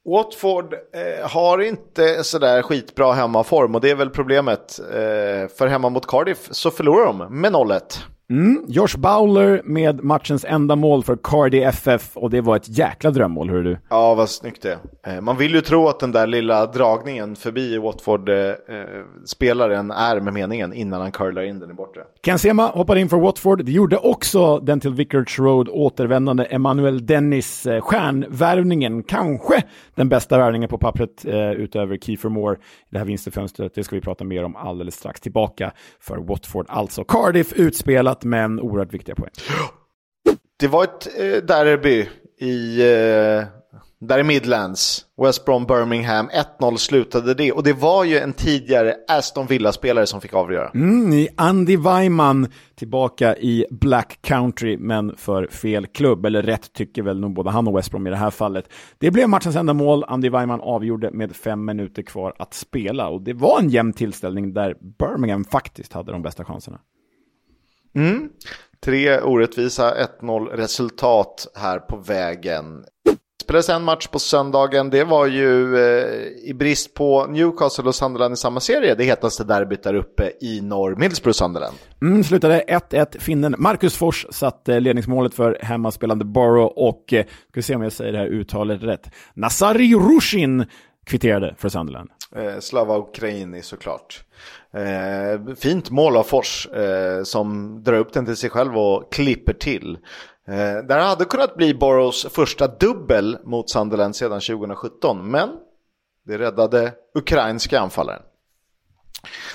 [0.09, 4.79] Watford eh, har inte sådär skitbra hemmaform och det är väl problemet.
[4.79, 7.81] Eh, för hemma mot Cardiff så förlorar de med 0-1.
[8.33, 13.11] Mm, Josh Bowler med matchens enda mål för Cardi FF och det var ett jäkla
[13.11, 13.77] drömmål, hör du.
[13.89, 17.77] Ja, vad snyggt det eh, Man vill ju tro att den där lilla dragningen förbi
[17.77, 22.01] Watford-spelaren är med meningen innan han curlar in den i bortre.
[22.25, 23.65] Ken Sema hoppade in för Watford.
[23.65, 29.03] Det gjorde också den till Vicarage Road återvändande Emanuel Dennis eh, stjärnvärvningen.
[29.03, 29.63] Kanske
[29.95, 33.75] den bästa värvningen på pappret eh, utöver Kiefer Moore i det här vinsterfönstret.
[33.75, 35.21] Det ska vi prata mer om alldeles strax.
[35.21, 39.31] Tillbaka för Watford, alltså Cardiff utspelat men oerhört viktiga poäng.
[40.59, 42.09] Det var ett eh, derby
[42.39, 43.47] i eh,
[44.07, 45.05] där i Midlands.
[45.21, 47.51] West Brom Birmingham, 1-0 slutade det.
[47.51, 50.69] Och det var ju en tidigare Aston Villa-spelare som fick avgöra.
[50.69, 56.25] Mm, Andy Weimann tillbaka i Black Country, men för fel klubb.
[56.25, 58.69] Eller rätt tycker väl nog både han och West Brom i det här fallet.
[58.97, 60.03] Det blev matchens enda mål.
[60.07, 63.07] Andy Weimann avgjorde med fem minuter kvar att spela.
[63.07, 66.79] Och det var en jämn tillställning där Birmingham faktiskt hade de bästa chanserna.
[67.95, 68.29] Mm.
[68.83, 74.89] Tre orättvisa 1-0 resultat här på vägen Det spelades en match på söndagen.
[74.89, 79.43] Det var ju eh, i brist på Newcastle och Sunderland i samma serie det hetaste
[79.43, 81.75] derbyt där uppe i norr, Middlesbrough Sunderland.
[82.01, 83.19] Mm, slutade 1-1.
[83.19, 87.81] Finnen Marcus Fors satte eh, ledningsmålet för hemmaspelande Borough och, eh, ska vi se om
[87.81, 90.65] jag säger det här uttalet rätt, Nazari Rushin
[91.03, 92.09] kvitterade för Sunderland.
[92.35, 94.23] Eh, Slava Ukraini såklart.
[94.73, 99.53] Eh, fint mål av Fors eh, som drar upp den till sig själv och klipper
[99.53, 99.97] till.
[100.47, 105.49] Eh, där hade kunnat bli Boroughs första dubbel mot Sunderland sedan 2017, men
[106.25, 108.21] det räddade ukrainska anfallaren.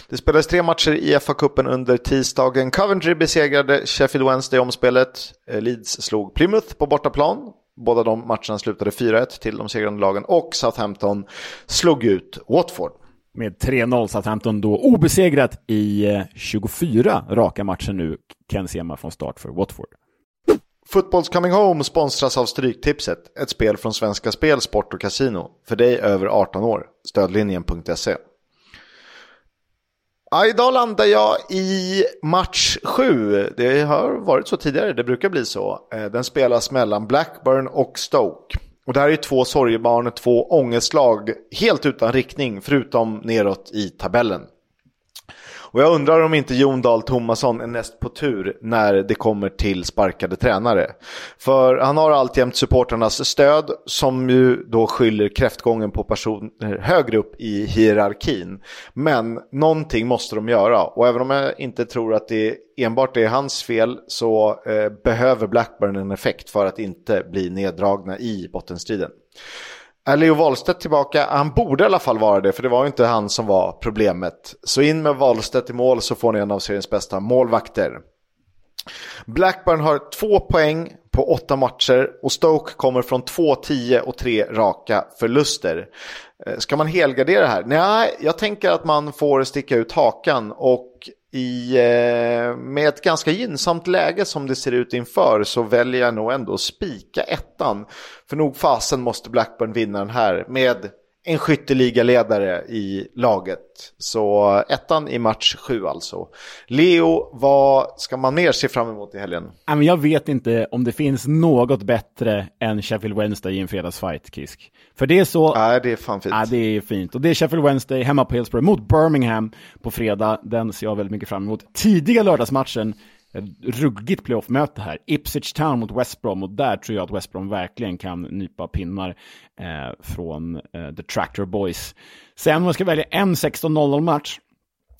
[0.09, 2.71] Det spelades tre matcher i FA-cupen under tisdagen.
[2.71, 5.33] Coventry besegrade Sheffield Wednesday i omspelet.
[5.47, 7.53] Eh, Leeds slog Plymouth på bortaplan.
[7.85, 11.25] Båda de matcherna slutade 4-1 till de segrande lagen och Southampton
[11.67, 12.93] slog ut Watford.
[13.35, 18.17] Med 3-0 Southampton då obesegrat i 24 eh, raka matcher nu.
[18.53, 19.89] Ken Sema från start för Watford.
[20.87, 25.51] Fotbolls Coming Home sponsras av Stryktipset, ett spel från Svenska Spel, Sport och Casino.
[25.69, 26.87] För dig över 18 år.
[27.09, 28.17] Stödlinjen.se.
[30.31, 33.49] Ja, idag landar jag i match 7.
[33.57, 35.81] Det har varit så tidigare, det brukar bli så.
[35.95, 38.59] Eh, den spelas mellan Blackburn och Stoke.
[38.87, 44.43] Och det här är två sorgebarn, två ångestlag, helt utan riktning, förutom neråt i tabellen.
[45.71, 49.49] Och jag undrar om inte Jon Dahl Tomasson är näst på tur när det kommer
[49.49, 50.91] till sparkade tränare.
[51.39, 57.35] För han har alltjämt supporternas stöd som ju då skyller kräftgången på personer högre upp
[57.39, 58.61] i hierarkin.
[58.93, 63.29] Men någonting måste de göra och även om jag inte tror att det enbart är
[63.29, 69.11] hans fel så eh, behöver Blackburn en effekt för att inte bli neddragna i bottenstriden.
[70.09, 71.27] Är Leo Wahlstedt tillbaka?
[71.31, 73.73] Han borde i alla fall vara det, för det var ju inte han som var
[73.73, 74.55] problemet.
[74.63, 77.93] Så in med Wahlstedt i mål så får ni en av seriens bästa målvakter.
[79.27, 84.45] Blackburn har två poäng på åtta matcher och Stoke kommer från två, tio och tre
[84.45, 85.87] raka förluster.
[86.47, 87.65] Eh, ska man helgardera här?
[87.67, 90.93] Nej, jag tänker att man får sticka ut hakan och
[91.33, 96.15] i, eh, med ett ganska gynnsamt läge som det ser ut inför så väljer jag
[96.15, 97.87] nog ändå att spika ettan.
[98.29, 100.91] För nog fasen måste Blackburn vinna den här med
[101.25, 103.59] en skytteligaledare i laget.
[103.99, 106.29] Så ettan i match sju alltså.
[106.67, 109.45] Leo, vad ska man mer se fram emot i helgen?
[109.83, 114.73] Jag vet inte om det finns något bättre än Sheffield Wednesday i en fredagsfight, Kisk.
[114.99, 115.55] För det är så...
[115.55, 116.35] Nej, det är fan fint.
[116.35, 117.15] Ja, det är fint.
[117.15, 119.51] Och det är Sheffield Wednesday hemma på Hillsborough mot Birmingham
[119.83, 120.41] på fredag.
[120.43, 121.75] Den ser jag väldigt mycket fram emot.
[121.75, 122.95] Tidiga lördagsmatchen
[123.63, 124.99] ruggigt playoff-möte här.
[125.07, 128.69] Ipswich Town mot West Brom och där tror jag att West Brom verkligen kan nypa
[128.69, 129.15] pinnar
[129.61, 131.95] eh, från eh, The Tractor Boys.
[132.37, 134.39] Sen om jag ska välja en 16-0 match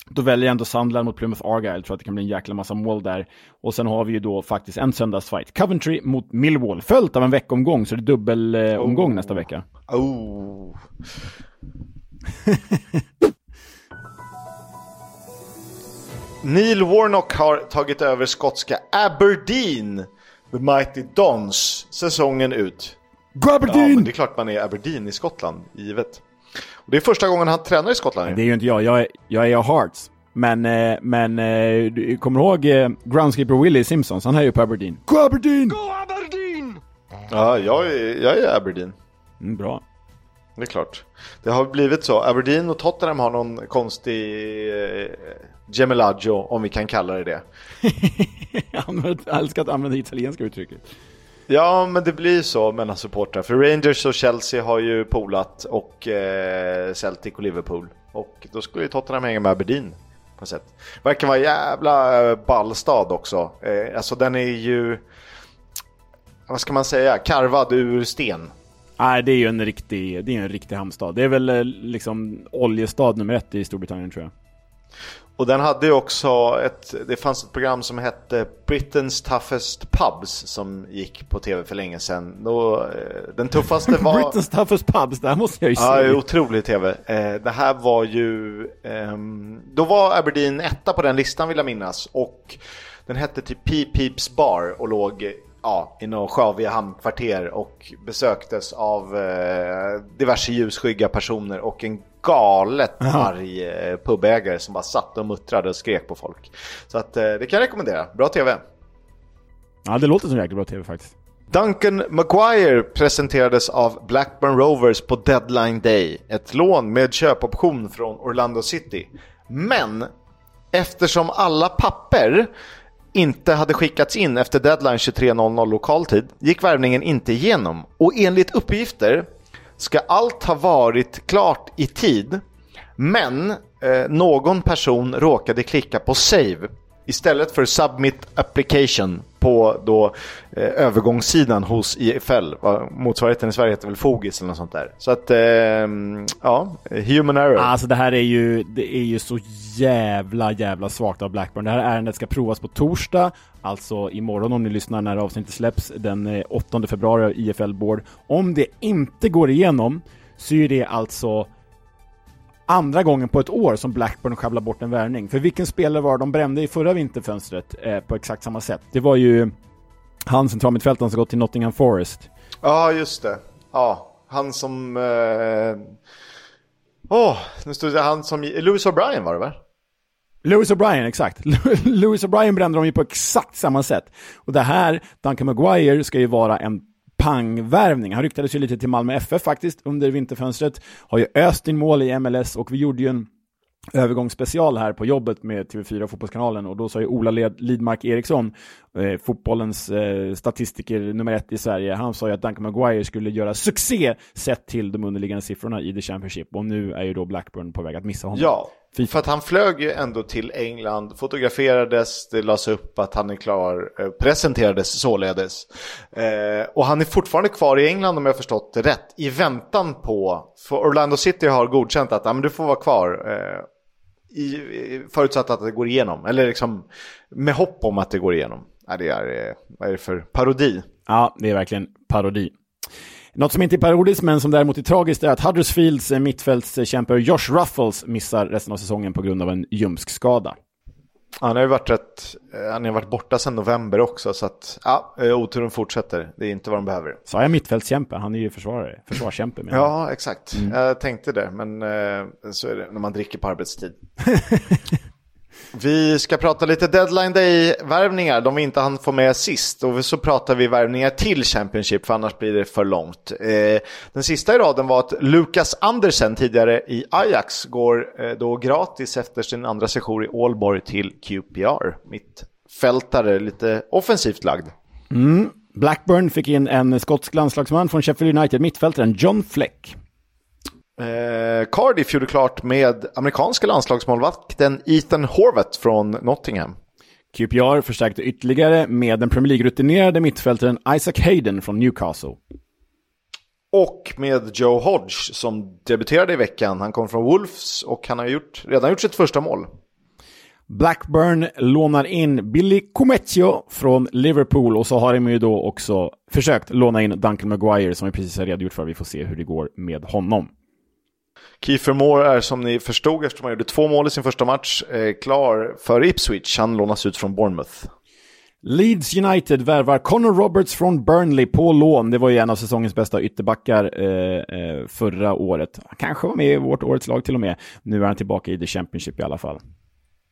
[0.09, 2.29] då väljer jag ändå Sunderland mot Plymouth Argyle, jag tror att det kan bli en
[2.29, 3.27] jäkla massa mål där.
[3.61, 5.57] Och sen har vi ju då faktiskt en söndagsfight.
[5.57, 9.15] Coventry mot Millwall, följt av en veckomgång, så det är dubbelomgång oh.
[9.15, 9.63] nästa vecka.
[9.87, 10.77] Oh.
[16.43, 20.05] Neil Warnock har tagit över skotska Aberdeen,
[20.51, 22.97] The Mighty Dons, säsongen ut.
[23.47, 23.93] Aberdeen!
[23.97, 26.21] Ja, det är klart man är Aberdeen i Skottland, givet.
[26.91, 28.35] Det är första gången han tränar i Skottland.
[28.35, 30.11] Det är ju inte jag, jag är, jag är Hearts.
[30.33, 34.25] Men, eh, men eh, du kommer ihåg eh, Groundskeeper Willie Simpsons?
[34.25, 34.97] Han är ju på Aberdeen.
[35.05, 35.69] Go Aberdeen!
[35.69, 36.79] Go Aberdeen!
[37.31, 38.93] Ja, jag är, jag är Aberdeen.
[39.41, 39.83] Mm, bra.
[40.55, 41.03] Det är klart.
[41.43, 42.23] Det har blivit så.
[42.23, 45.07] Aberdeen och Tottenham har någon konstig eh,
[45.71, 47.41] Gemelaggio, om vi kan kalla det det.
[48.71, 50.77] jag älskar att använda italienska uttrycket.
[51.51, 53.43] Ja, men det blir ju så mellan supportrar.
[53.43, 57.87] För Rangers och Chelsea har ju polat och eh, Celtic och Liverpool.
[58.11, 59.93] Och då skulle ju Tottenham hänga med Aberdeen
[60.37, 60.63] på sätt.
[61.03, 63.51] Verkar vara jävla eh, ballstad också.
[63.61, 64.97] Eh, alltså den är ju,
[66.47, 68.51] vad ska man säga, karvad ur sten.
[68.97, 71.15] Nej, det är ju en riktig, det är en riktig hamnstad.
[71.15, 74.31] Det är väl eh, liksom oljestad nummer ett i Storbritannien tror jag.
[75.39, 80.47] Och den hade ju också ett, det fanns ett program som hette Britain's Toughest Pubs
[80.47, 82.43] som gick på tv för länge sedan.
[82.43, 84.13] Då, eh, den tuffaste var...
[84.13, 86.07] Britain's Toughest Pubs, det här måste jag ju säga.
[86.07, 86.89] Ja, otrolig tv.
[87.05, 91.65] Eh, det här var ju, ehm, då var Aberdeen etta på den listan vill jag
[91.65, 92.09] minnas.
[92.11, 92.57] Och
[93.05, 95.33] den hette typ Pee Peeps Bar och låg
[95.63, 102.95] ja, i något sjaviga hamnkvarter och besöktes av eh, diverse ljusskygga personer och en galet
[102.99, 106.51] arg eh, pubägare som bara satt och muttrade och skrek på folk.
[106.87, 108.07] Så att eh, det kan jag rekommendera.
[108.13, 108.57] Bra TV.
[109.83, 111.15] Ja, det låter som jäkligt bra TV faktiskt.
[111.51, 116.21] Duncan Maguire presenterades av Blackburn Rovers på deadline day.
[116.27, 119.09] Ett lån med köpoption från Orlando City.
[119.47, 120.05] Men
[120.71, 122.47] eftersom alla papper
[123.13, 127.85] inte hade skickats in efter deadline 23.00 lokal tid gick värvningen inte igenom.
[127.97, 129.25] Och enligt uppgifter
[129.77, 132.39] ska allt ha varit klart i tid.
[132.95, 136.67] Men eh, någon person råkade klicka på save
[137.07, 140.13] istället för submit application på då
[140.51, 142.53] eh, övergångssidan hos IFL.
[142.91, 144.91] Motsvarigheten i Sverige heter väl Fogis eller något sånt där.
[144.97, 145.37] Så att, eh,
[146.41, 146.75] ja,
[147.07, 147.57] human error.
[147.57, 149.39] Alltså det här är ju, det är ju så
[149.75, 151.65] jävla, jävla svagt av Blackburn.
[151.65, 153.31] Det här ärendet ska provas på torsdag,
[153.61, 158.03] alltså imorgon om ni lyssnar när avsnittet släpps, den eh, 8 februari februari IFL Board.
[158.27, 160.01] Om det inte går igenom
[160.37, 161.47] så är det alltså
[162.69, 165.29] andra gången på ett år som Blackburn sjabblar bort en värvning.
[165.29, 168.81] För vilken spelare var de brände i förra vinterfönstret eh, på exakt samma sätt?
[168.91, 169.51] Det var ju
[170.25, 172.29] han centralmittfältaren som gått till Nottingham Forest.
[172.61, 173.39] Ja, just det.
[173.71, 174.97] Ja, han som...
[174.97, 175.77] Åh, eh...
[177.09, 178.41] oh, nu stod det han som...
[178.41, 179.53] Lewis O'Brien var det va?
[180.43, 181.45] Lewis O'Brien, exakt.
[181.85, 184.05] Lewis O'Brien brände de ju på exakt samma sätt.
[184.37, 186.81] Och det här, Duncan Maguire, ska ju vara en
[187.19, 188.13] pangvärvning.
[188.13, 190.81] Han ryktades ju lite till Malmö FF faktiskt under vinterfönstret.
[191.07, 193.27] Har ju öst in mål i MLS och vi gjorde ju en
[193.93, 198.53] övergångsspecial här på jobbet med TV4 Fotbollskanalen och då sa ju Ola Lidmark Eriksson,
[198.97, 203.29] eh, fotbollens eh, statistiker nummer ett i Sverige, han sa ju att Duncan Maguire skulle
[203.29, 207.25] göra succé sett till de underliggande siffrorna i The Championship och nu är ju då
[207.25, 208.43] Blackburn på väg att missa honom.
[208.43, 208.69] Ja,
[209.09, 213.35] för att han flög ju ändå till England, fotograferades, det lades upp att han är
[213.35, 215.67] klar, eh, presenterades således.
[216.11, 220.01] Eh, och han är fortfarande kvar i England om jag förstått det rätt, i väntan
[220.01, 223.31] på, för Orlando City har godkänt att ah, men du får vara kvar.
[223.31, 223.65] Eh,
[224.31, 226.87] i, förutsatt att det går igenom, eller liksom
[227.29, 228.67] med hopp om att det går igenom.
[228.87, 230.81] Ja, det är, vad är det för parodi?
[231.07, 232.51] Ja, det är verkligen parodi.
[233.39, 237.51] Något som inte är parodiskt men som däremot är tragiskt är att Huddersfields mittfältskämpe Josh
[237.51, 240.55] Ruffles missar resten av säsongen på grund av en ljumskskada.
[241.39, 244.79] Han har ju varit, rätt, eh, han har varit borta sedan november också så att
[244.83, 246.33] ja, eh, oturen fortsätter.
[246.37, 247.15] Det är inte vad de behöver.
[247.25, 248.15] Sa jag mittfältskämpe?
[248.15, 249.61] Han är ju försvarare, försvarskämpe.
[249.71, 250.55] ja, exakt.
[250.55, 250.71] Mm.
[250.71, 253.93] Jag tänkte det, men eh, så är det när man dricker på arbetstid.
[255.81, 259.83] Vi ska prata lite deadline day-värvningar, de vi inte hann få med sist.
[259.83, 263.31] Och så pratar vi värvningar till Championship, för annars blir det för långt.
[263.39, 263.81] Eh,
[264.13, 269.17] den sista i raden var att Lukas Andersen, tidigare i Ajax, går eh, då gratis
[269.17, 272.09] efter sin andra session i Ålborg till QPR.
[272.09, 274.67] Mittfältare, lite offensivt lagd.
[275.11, 275.49] Mm.
[275.73, 279.95] Blackburn fick in en skotsk landslagsman från Sheffield United, mittfältaren John Fleck.
[280.99, 286.75] Eh, Cardiff gjorde klart med amerikanska landslagsmålvakten Ethan Horvath från Nottingham.
[287.37, 292.35] QPR förstärkte ytterligare med den Premier League-rutinerade mittfältaren Isaac Hayden från Newcastle.
[293.71, 296.81] Och med Joe Hodge som debuterade i veckan.
[296.81, 299.65] Han kom från Wolves och han har gjort, redan gjort sitt första mål.
[300.67, 306.69] Blackburn lånar in Billy Comecchio från Liverpool och så har de ju då också försökt
[306.69, 308.85] låna in Duncan Maguire som vi precis har redogjort för.
[308.85, 310.49] Vi får se hur det går med honom.
[311.65, 314.83] Kiefer Moore är som ni förstod eftersom han gjorde två mål i sin första match
[314.83, 316.57] eh, klar för Ipswich.
[316.57, 317.85] Han lånas ut från Bournemouth.
[318.61, 322.11] Leeds United värvar Connor Roberts från Burnley på lån.
[322.11, 325.79] Det var ju en av säsongens bästa ytterbackar eh, eh, förra året.
[325.97, 327.55] Kanske var med i vårt årets lag till och med.
[327.83, 329.59] Nu är han tillbaka i The Championship i alla fall.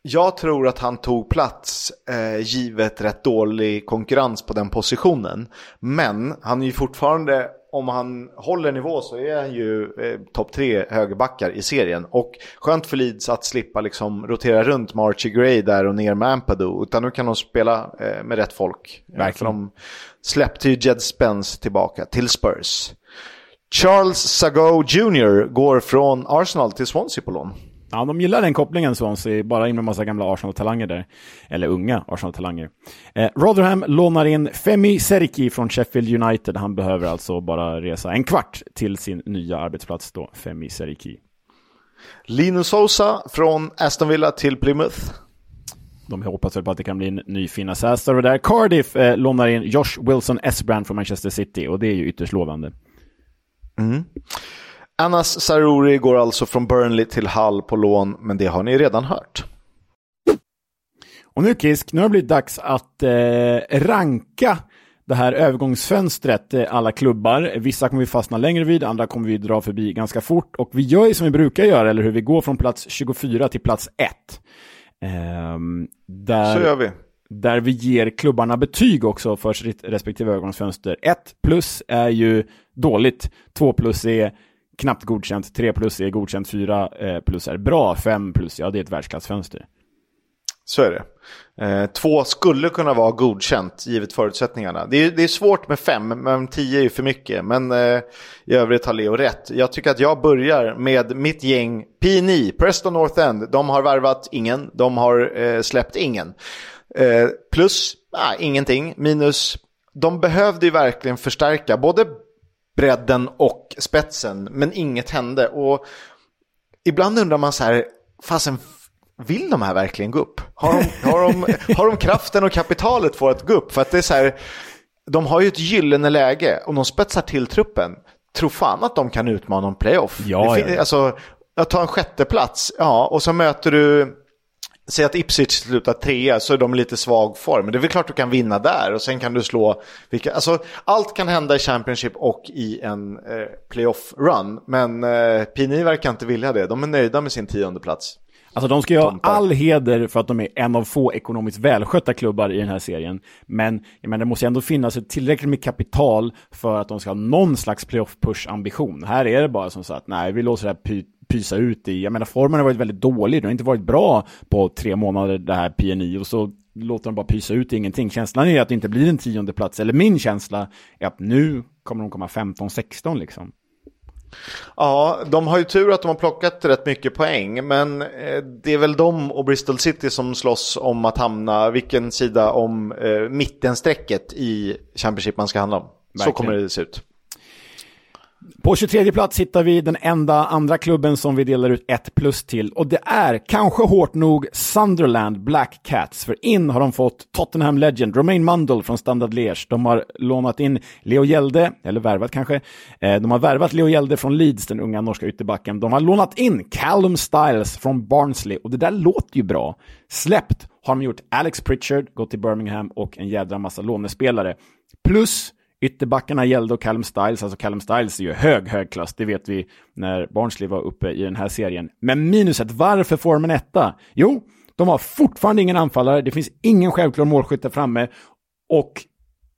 [0.02, 5.48] Jag tror att han tog plats eh, givet rätt dålig konkurrens på den positionen.
[5.80, 10.52] Men han är ju fortfarande om han håller nivå så är han ju eh, topp
[10.52, 12.06] tre högerbackar i serien.
[12.10, 16.14] Och skönt för Leeds att slippa liksom rotera runt med Archie Gray där och ner
[16.14, 16.84] med Ampadu.
[16.84, 19.04] Utan nu kan de spela eh, med rätt folk.
[19.06, 19.54] Verkligen.
[19.54, 19.72] De
[20.22, 22.92] släppte ju Jed Spence tillbaka till Spurs.
[23.76, 27.54] Charles Sago Jr går från Arsenal till Swansea på lån.
[27.92, 31.06] Ja, de gillar den kopplingen Swansea, bara in med massa gamla Arsenal-talanger där.
[31.50, 32.70] Eller unga Arsenal-talanger.
[33.16, 36.58] Eh, Rotherham lånar in Femi Serki från Sheffield United.
[36.58, 41.20] Han behöver alltså bara resa en kvart till sin nya arbetsplats då, Femi Serki.
[42.26, 45.00] Linus Sosa från Aston Villa till Plymouth.
[46.08, 48.38] De hoppas väl på att det kan bli en ny fin assist över där.
[48.38, 52.34] Cardiff eh, lånar in Josh Wilson S-Brand från Manchester City och det är ju ytterst
[52.34, 52.72] lovande.
[53.80, 54.04] Mm.
[55.02, 59.04] Anas Saruri går alltså från Burnley till Hull på lån, men det har ni redan
[59.04, 59.46] hört.
[61.24, 64.58] Och nu Kisk, nu har det blivit dags att eh, ranka
[65.06, 67.54] det här övergångsfönstret, eh, alla klubbar.
[67.58, 70.56] Vissa kommer vi fastna längre vid, andra kommer vi dra förbi ganska fort.
[70.56, 72.12] Och vi gör ju som vi brukar göra, eller hur?
[72.12, 74.42] Vi går från plats 24 till plats 1.
[75.02, 76.92] Ehm, där, Så gör vi.
[77.30, 80.98] Där vi ger klubbarna betyg också för sitt respektive övergångsfönster.
[81.02, 82.44] 1 plus är ju
[82.76, 84.34] dåligt, 2 plus är
[84.78, 88.80] knappt godkänt, 3 plus är godkänt, 4 eh, plus är bra, 5 plus, ja det
[88.80, 89.66] är ett världsklassfönster.
[90.70, 91.04] Så är det.
[91.66, 94.86] Eh, två skulle kunna vara godkänt givet förutsättningarna.
[94.86, 97.46] Det är, det är svårt med fem, men tio är ju för mycket.
[97.46, 98.00] Men eh,
[98.46, 99.50] i övrigt har Leo rätt.
[99.50, 103.52] Jag tycker att jag börjar med mitt gäng P9, Preston North End.
[103.52, 106.34] De har värvat ingen, de har eh, släppt ingen.
[106.96, 108.94] Eh, plus, ah, ingenting.
[108.98, 109.58] Minus,
[109.94, 112.06] de behövde ju verkligen förstärka både
[112.78, 115.48] bredden och spetsen, men inget hände.
[115.48, 115.86] Och
[116.86, 117.86] ibland undrar man så här,
[118.24, 118.58] fasen
[119.24, 120.42] vill de här verkligen gå upp?
[120.54, 123.72] Har de, har de, har de kraften och kapitalet för att gå upp?
[123.72, 124.36] För att det är så här,
[125.12, 127.92] de har ju ett gyllene läge och de spetsar till truppen.
[128.36, 130.22] Tro fan att de kan utmana en playoff.
[130.26, 130.80] Ja, ja.
[130.80, 131.18] Alltså,
[131.56, 134.17] att ta en sjätteplats, ja, och så möter du
[134.90, 137.66] Säg att Ipswich slutar trea så är de lite svag form.
[137.66, 140.34] Men det är väl klart du kan vinna där och sen kan du slå vilka,
[140.34, 144.60] alltså allt kan hända i Championship och i en eh, playoff-run.
[144.66, 148.20] Men eh, PNI verkar inte vilja det, de är nöjda med sin tionde plats.
[148.58, 151.60] Alltså de ska ju ha all heder för att de är en av få ekonomiskt
[151.60, 153.20] välskötta klubbar i den här serien.
[153.46, 157.58] Men menar, det måste ändå finnas tillräckligt med kapital för att de ska ha någon
[157.58, 159.06] slags playoff-push-ambition.
[159.06, 161.88] Här är det bara som så att nej, vi låter det här py pysa ut
[161.88, 162.04] i.
[162.04, 163.42] Jag menar, formen har varit väldigt dålig.
[163.42, 166.18] Den har inte varit bra på tre månader, det här PNI.
[166.18, 168.10] Och så låter de bara pysa ut i ingenting.
[168.10, 169.80] Känslan är att det inte blir en tionde plats.
[169.80, 170.68] Eller min känsla
[171.00, 173.52] är att nu kommer de komma 15-16 liksom.
[174.76, 178.74] Ja, de har ju tur att de har plockat rätt mycket poäng, men eh, det
[178.74, 183.30] är väl de och Bristol City som slåss om att hamna, vilken sida om eh,
[183.30, 185.84] mittensträcket i Championship man ska handla om.
[185.84, 186.26] Verkligen.
[186.26, 187.02] Så kommer det se ut.
[188.64, 192.44] På 23 plats hittar vi den enda andra klubben som vi delar ut ett plus
[192.44, 196.26] till och det är, kanske hårt nog, Sunderland Black Cats.
[196.26, 199.66] För in har de fått Tottenham Legend, Romain Mandel från Standard Liège.
[199.70, 202.62] De har lånat in Leo Gjelde, eller värvat kanske.
[203.00, 205.80] Eh, de har värvat Leo Gjelde från Leeds, den unga norska ytterbacken.
[205.80, 209.76] De har lånat in Callum Styles från Barnsley och det där låter ju bra.
[210.10, 214.56] Släppt har de gjort Alex Pritchard, gått till Birmingham och en jädra massa lånespelare.
[215.08, 219.26] Plus Ytterbackarna gällde och Callum Styles, alltså Callum Styles är ju hög, hög klass, det
[219.26, 221.90] vet vi när Barnsley var uppe i den här serien.
[222.02, 223.96] Men minuset, varför får de en etta?
[224.14, 224.44] Jo,
[224.76, 228.08] de har fortfarande ingen anfallare, det finns ingen självklar målskytt där framme
[228.70, 228.92] och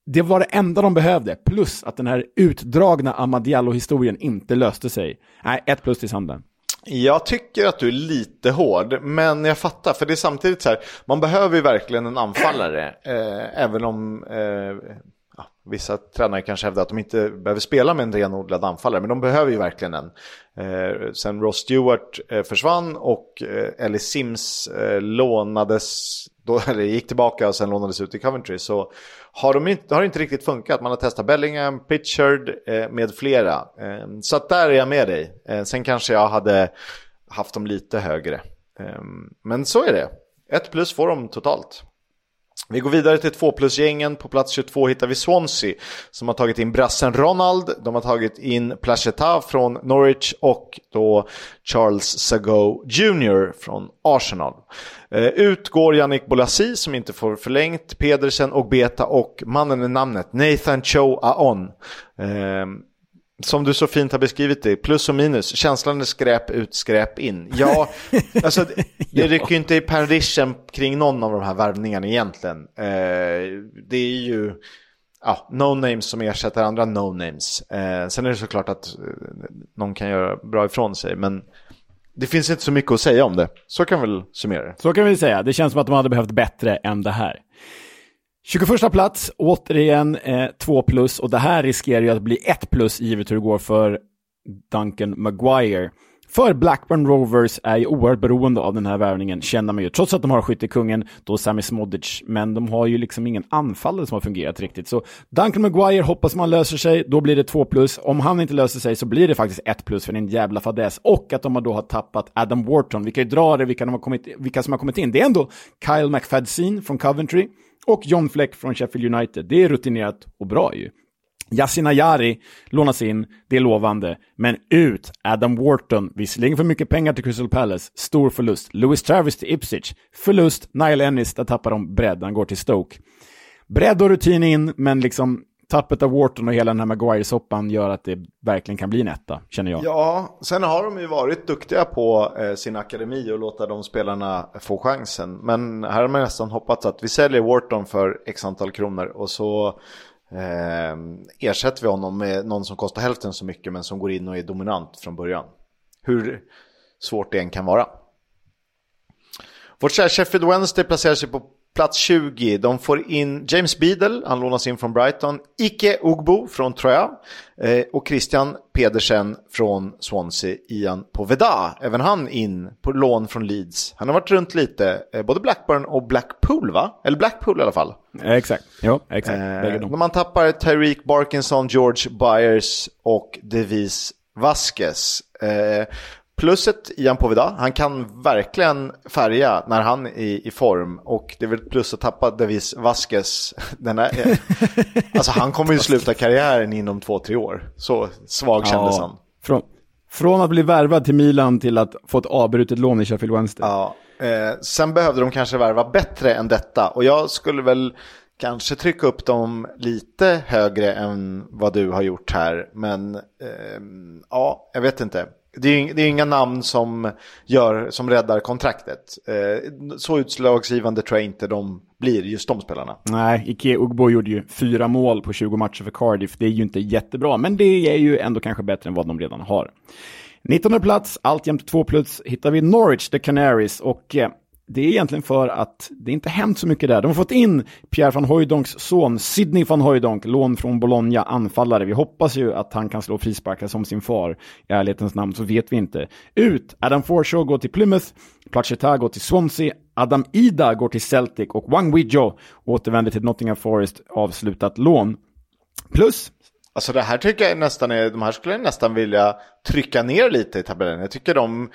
[0.05, 5.19] det var det enda de behövde, plus att den här utdragna Amadiallo-historien inte löste sig.
[5.43, 6.43] Nej, ett plus till Sanden.
[6.85, 9.93] Jag tycker att du är lite hård, men jag fattar.
[9.93, 12.95] För det är samtidigt så här, man behöver ju verkligen en anfallare.
[13.03, 14.95] Eh, även om eh,
[15.69, 19.21] Vissa tränare kanske hävdar att de inte behöver spela med en renodlad anfallare, men de
[19.21, 20.11] behöver ju verkligen en.
[20.57, 27.07] Eh, sen Ross Stewart eh, försvann och eh, Ellie Sims eh, lånades, då, eller gick
[27.07, 28.59] tillbaka och sen lånades ut i Coventry.
[28.59, 28.91] Så
[29.31, 30.81] har, de inte, har det inte riktigt funkat.
[30.81, 33.53] Man har testat Bellingham, Pitchard eh, med flera.
[33.55, 35.41] Eh, så att där är jag med dig.
[35.49, 36.71] Eh, sen kanske jag hade
[37.29, 38.35] haft dem lite högre.
[38.79, 39.01] Eh,
[39.43, 40.09] men så är det.
[40.51, 41.83] Ett plus får de totalt.
[42.71, 44.15] Vi går vidare till 2 plus-gängen.
[44.15, 45.73] På plats 22 hittar vi Swansea
[46.11, 47.69] som har tagit in brassen Ronald.
[47.83, 51.27] De har tagit in Placheta från Norwich och då
[51.63, 54.53] Charles Sago Jr från Arsenal.
[55.11, 59.91] Eh, ut går Yannick Bolassi som inte får förlängt, Pedersen och Beta och mannen med
[59.91, 61.63] namnet Nathan Cho Aon.
[62.19, 62.65] Eh,
[63.41, 65.55] som du så fint har beskrivit det, plus och minus.
[65.55, 67.53] Känslan är skräp ut, skräp in.
[67.55, 67.89] Ja,
[68.43, 68.65] alltså
[69.11, 72.57] det rycker ju inte i perdition kring någon av de här värvningarna egentligen.
[72.57, 74.53] Eh, det är ju
[75.21, 77.73] ja, no-names som ersätter andra no-names.
[77.73, 79.03] Eh, sen är det såklart att eh,
[79.77, 81.41] någon kan göra bra ifrån sig, men
[82.15, 83.47] det finns inte så mycket att säga om det.
[83.67, 84.75] Så kan vi väl summera det.
[84.77, 85.43] Så kan vi säga.
[85.43, 87.39] Det känns som att de hade behövt bättre än det här.
[88.51, 93.01] 21 plats, återigen eh, 2 plus och det här riskerar ju att bli 1 plus
[93.01, 93.99] givet hur det går för
[94.71, 95.91] Duncan Maguire.
[96.29, 99.89] För Blackburn Rovers är ju oerhört beroende av den här värvningen, känner man ju.
[99.89, 104.05] Trots att de har skyttekungen, då Sami Smodic, men de har ju liksom ingen anfallare
[104.05, 104.87] som har fungerat riktigt.
[104.87, 107.99] Så Duncan Maguire hoppas man löser sig, då blir det 2 plus.
[108.03, 110.99] Om han inte löser sig så blir det faktiskt 1 plus för en jävla fadäs.
[111.03, 113.03] Och att de då har tappat Adam Wharton.
[113.03, 115.11] Vi kan ju dra det, vilka, de har kommit, vilka som har kommit in.
[115.11, 115.49] Det är ändå
[115.85, 117.47] Kyle McFadzean från Coventry
[117.85, 119.45] och John Fleck från Sheffield United.
[119.45, 120.89] Det är rutinerat och bra ju.
[121.51, 124.17] Yasin Ayari lånas in, det är lovande.
[124.35, 128.73] Men ut Adam Wharton, visserligen för mycket pengar till Crystal Palace, stor förlust.
[128.73, 130.69] Louis Travis till Ipswich, förlust.
[130.73, 132.97] Nile Ennis, där tappar de bredd, han går till Stoke.
[133.67, 137.89] bredd och rutin in, men liksom tappet av Wharton och hela den här Maguire-soppan gör
[137.89, 139.83] att det verkligen kan bli en etta, känner jag.
[139.83, 144.49] Ja, sen har de ju varit duktiga på eh, sin akademi och låta de spelarna
[144.59, 145.33] få chansen.
[145.33, 149.29] Men här har man nästan hoppats att vi säljer Wharton för x antal kronor och
[149.29, 149.67] så
[150.31, 150.97] eh,
[151.39, 154.37] ersätter vi honom med någon som kostar hälften så mycket men som går in och
[154.37, 155.45] är dominant från början.
[156.03, 156.41] Hur
[156.99, 157.87] svårt det än kan vara.
[159.79, 161.41] Vårt kära Sheffield Wednesday placerar sig på
[161.75, 162.57] plats 20.
[162.57, 165.39] De får in James Beadle, han lånas in från Brighton.
[165.61, 167.09] Ike Ugbo från Troja.
[167.61, 170.55] Eh, och Christian Pedersen från Swansea.
[170.69, 173.93] Ian Poveda, även han in på lån från Leeds.
[173.97, 177.01] Han har varit runt lite, eh, både Blackburn och Blackpool va?
[177.03, 177.93] Eller Blackpool i alla fall.
[178.23, 179.39] Eh, exakt, ja exakt.
[179.81, 185.21] Eh, man tappar Tyreek Barkinson, George Byers och Devis Vasquez.
[185.41, 185.85] Eh,
[186.39, 190.99] Pluset Ian Poveda, han kan verkligen färga när han är i form.
[191.03, 193.53] Och det är väl plus att tappa Davis Vasquez.
[193.77, 194.39] Den är,
[195.13, 197.71] alltså han kommer ju sluta karriären inom två, tre år.
[197.77, 199.17] Så svag kändes ja, han.
[199.43, 199.61] Från,
[200.09, 203.69] från att bli värvad till Milan till att få ett avbrutet lån i Sheffield Wednesday.
[203.69, 206.87] Ja, eh, sen behövde de kanske värva bättre än detta.
[206.87, 207.93] Och jag skulle väl
[208.37, 212.69] kanske trycka upp dem lite högre än vad du har gjort här.
[212.73, 213.21] Men eh,
[214.29, 215.27] ja, jag vet inte
[215.57, 217.11] det är, det är inga namn som,
[217.45, 219.17] gör, som räddar kontraktet.
[219.27, 222.97] Eh, så utslagsgivande tror jag inte de blir, just de spelarna.
[223.03, 226.37] Nej, Ike Ugbo gjorde ju fyra mål på 20 matcher för Cardiff.
[226.37, 229.19] Det är ju inte jättebra, men det är ju ändå kanske bättre än vad de
[229.19, 229.71] redan har.
[230.43, 233.79] 19 plats, alltjämt två plus, hittar vi Norwich, The Canaries.
[233.79, 234.29] Och eh,
[234.71, 237.01] det är egentligen för att det inte hänt så mycket där.
[237.01, 241.85] De har fått in Pierre van Hooijdonks son, Sidney van Hooijdonk, lån från Bologna, anfallare.
[241.85, 244.37] Vi hoppas ju att han kan slå frisparkar som sin far.
[244.69, 246.07] I ärlighetens namn så vet vi inte.
[246.35, 248.05] Ut, Adam Forshaw går till Plymouth,
[248.51, 253.55] Placheta går till Swansea, Adam Ida går till Celtic och Wang Wijo återvänder till Nottingham
[253.55, 255.17] Forest, avslutat lån.
[255.93, 256.31] Plus
[256.73, 259.35] Alltså det här tycker jag nästan är, de här skulle jag nästan vilja
[259.67, 260.99] trycka ner lite i tabellen.
[260.99, 261.69] Jag tycker de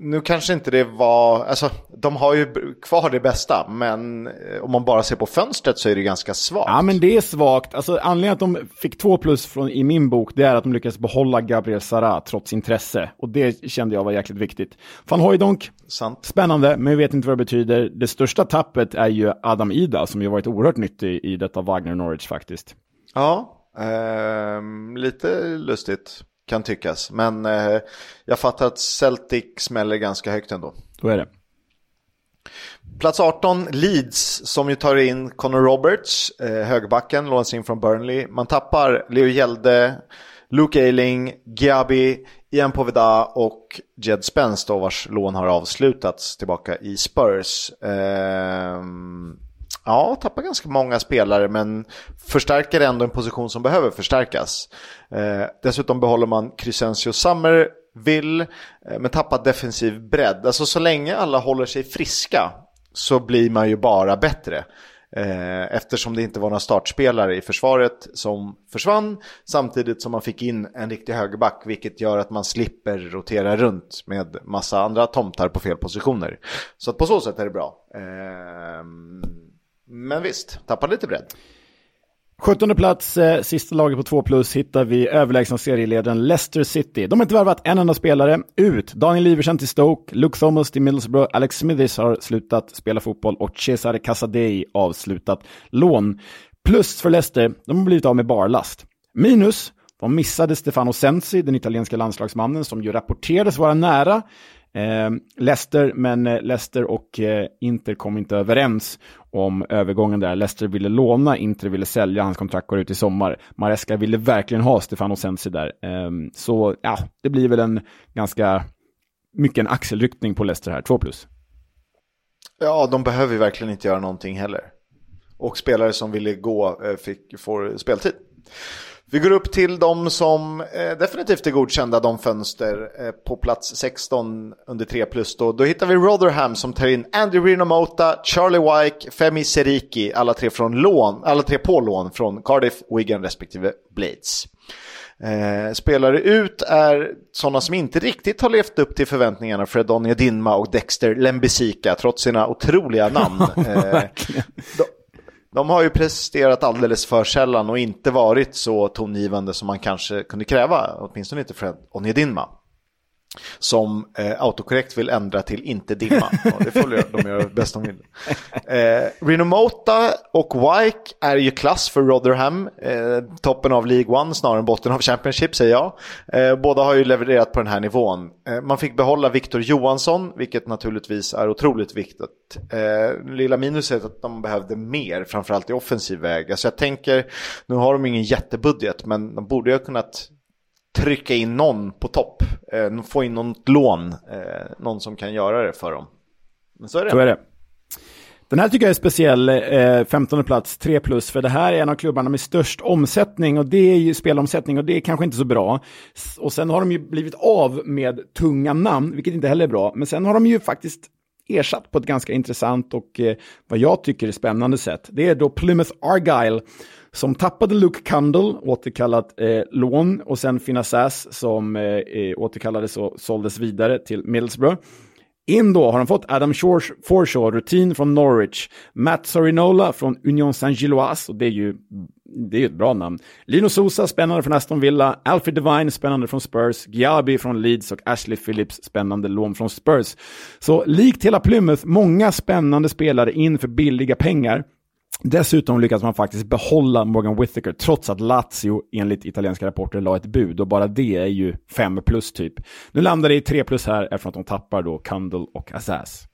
[0.00, 4.32] nu kanske inte det var, alltså de har ju kvar det bästa, men eh,
[4.62, 6.68] om man bara ser på fönstret så är det ganska svagt.
[6.68, 7.74] Ja, men det är svagt.
[7.74, 10.72] Alltså anledningen att de fick två plus från, i min bok, det är att de
[10.72, 13.10] lyckades behålla Gabriel Sara trots intresse.
[13.18, 14.78] Och det kände jag var jäkligt viktigt.
[15.08, 15.70] Van Hooijdonk,
[16.22, 17.90] spännande, men vi vet inte vad det betyder.
[17.94, 21.94] Det största tappet är ju Adam Ida, som ju varit oerhört nyttig i detta Wagner
[21.94, 22.74] Norwich faktiskt.
[23.14, 24.62] Ja, eh,
[24.96, 27.10] lite lustigt kan tyckas.
[27.10, 27.78] Men eh,
[28.24, 30.74] jag fattar att Celtic smäller ganska högt ändå.
[31.00, 31.26] Då är det.
[32.98, 38.26] Plats 18, Leeds, som ju tar in Connor Roberts, eh, högbacken, lånas in från Burnley.
[38.26, 39.94] Man tappar Leo Hjelde,
[40.50, 46.96] Luke Ayling, Giabi, Ian Poveda och Jed Spence då, vars lån har avslutats tillbaka i
[46.96, 47.70] Spurs.
[47.82, 48.82] Eh,
[49.88, 51.84] Ja, tappar ganska många spelare men
[52.28, 54.68] förstärker ändå en position som behöver förstärkas.
[55.10, 58.46] Eh, dessutom behåller man Crescencio Summerville
[58.90, 60.46] eh, men tappar defensiv bredd.
[60.46, 62.52] Alltså så länge alla håller sig friska
[62.92, 64.64] så blir man ju bara bättre.
[65.16, 70.42] Eh, eftersom det inte var några startspelare i försvaret som försvann samtidigt som man fick
[70.42, 75.48] in en riktig högerback vilket gör att man slipper rotera runt med massa andra tomtar
[75.48, 76.38] på fel positioner.
[76.78, 77.76] Så att på så sätt är det bra.
[77.94, 78.84] Eh,
[79.88, 81.24] men visst, tappade lite bredd.
[82.42, 87.06] 17 plats, eh, sista laget på 2 plus, hittar vi överlägsna serieledaren Leicester City.
[87.06, 88.38] De har inte värvat en enda spelare.
[88.56, 93.36] Ut, Daniel Iversen till Stoke, Luke Thomas till Middlesbrough, Alex Smithis har slutat spela fotboll
[93.36, 96.18] och Cesare Casadei avslutat lån.
[96.64, 98.86] Plus för Leicester, de har blivit av med barlast.
[99.14, 104.22] Minus, de missade Stefano Sensi, den italienska landslagsmannen som ju rapporterades vara nära
[104.72, 108.98] Eh, Leicester, men eh, Leicester och eh, Inter kom inte överens
[109.30, 110.36] om övergången där.
[110.36, 113.40] Leicester ville låna, Inter ville sälja, hans kontrakt går ut i sommar.
[113.56, 115.72] Maresca ville verkligen ha Stefano Sensi där.
[115.82, 117.80] Eh, så ja, det blir väl en
[118.14, 118.64] ganska
[119.32, 121.26] mycket en axelryckning på Leicester här, 2 plus.
[122.60, 124.60] Ja, de behöver ju verkligen inte göra någonting heller.
[125.38, 128.12] Och spelare som ville gå eh, fick, får speltid.
[129.10, 133.76] Vi går upp till de som eh, definitivt är godkända, de fönster eh, på plats
[133.76, 135.36] 16 under 3 plus.
[135.36, 140.34] Då, då hittar vi Rotherham som tar in Andy Rinomota, Charlie Wyke, Femi Seriki, alla
[140.34, 144.44] tre, från lån, alla tre på lån från Cardiff, Wigan respektive Blades.
[145.22, 149.66] Eh, spelare ut är sådana som inte riktigt har levt upp till förväntningarna.
[149.66, 153.40] Fredonia Dinma och Dexter Lembisika trots sina otroliga namn.
[153.56, 154.02] eh,
[154.78, 154.84] de
[155.54, 160.22] de har ju presterat alldeles för sällan och inte varit så tongivande som man kanske
[160.22, 162.48] kunde kräva, åtminstone inte Fred Onyedinma
[163.58, 166.30] som eh, autokorrekt vill ändra till inte dimma.
[166.58, 167.96] Och det får de göra bäst de vill.
[168.66, 172.68] Eh, Rinomota och Wike är ju klass för Rotherham.
[172.82, 175.92] Eh, toppen av League One snarare än botten av Championship säger jag.
[176.32, 178.30] Eh, båda har ju levererat på den här nivån.
[178.48, 182.58] Eh, man fick behålla Victor Johansson, vilket naturligtvis är otroligt viktigt.
[182.72, 186.50] Eh, lilla minuset är att de behövde mer, framförallt i offensiv väg.
[186.50, 187.26] Alltså jag tänker,
[187.66, 190.28] nu har de ingen jättebudget, men de borde ju ha kunnat
[191.04, 192.42] trycka in någon på topp.
[192.72, 194.08] Eh, få in något lån.
[194.08, 194.38] Eh,
[194.78, 196.06] någon som kan göra det för dem.
[196.78, 197.10] Men så är det.
[197.10, 197.38] Så är det.
[198.48, 201.82] Den här tycker jag är speciell, eh, 15 plats, 3 plus, för det här är
[201.82, 205.24] en av klubbarna med störst omsättning och det är ju spelomsättning och det är kanske
[205.24, 205.80] inte så bra.
[206.38, 209.92] Och sen har de ju blivit av med tunga namn, vilket inte heller är bra.
[209.94, 211.00] Men sen har de ju faktiskt
[211.48, 213.36] ersatt på ett ganska intressant och eh,
[213.68, 215.08] vad jag tycker är spännande sätt.
[215.12, 216.60] Det är då Plymouth Argyle
[217.12, 223.14] som tappade Luke Cundle, återkallat eh, lån, och sen Finassas som eh, eh, återkallades och
[223.16, 224.76] såldes vidare till Middlesbrough.
[225.48, 226.54] In då har de fått Adam
[227.04, 231.76] Forshaw, rutin från Norwich, Matt Sorinola från Union Saint-Gilloise, och det är ju
[232.50, 233.18] det är ett bra namn.
[233.46, 237.98] Lino Sousa, spännande från Aston Villa, Alfred Devine, spännande från Spurs, Giabi från Leeds och
[238.04, 240.16] Ashley Phillips, spännande lån från Spurs.
[240.58, 244.64] Så likt hela Plymouth, många spännande spelare in för billiga pengar.
[245.22, 250.26] Dessutom lyckas man faktiskt behålla Morgan Whittaker trots att Lazio enligt italienska rapporter la ett
[250.26, 252.54] bud och bara det är ju 5 plus typ.
[252.92, 256.24] Nu landar det i 3 plus här eftersom att de tappar då Kundle och Azaz.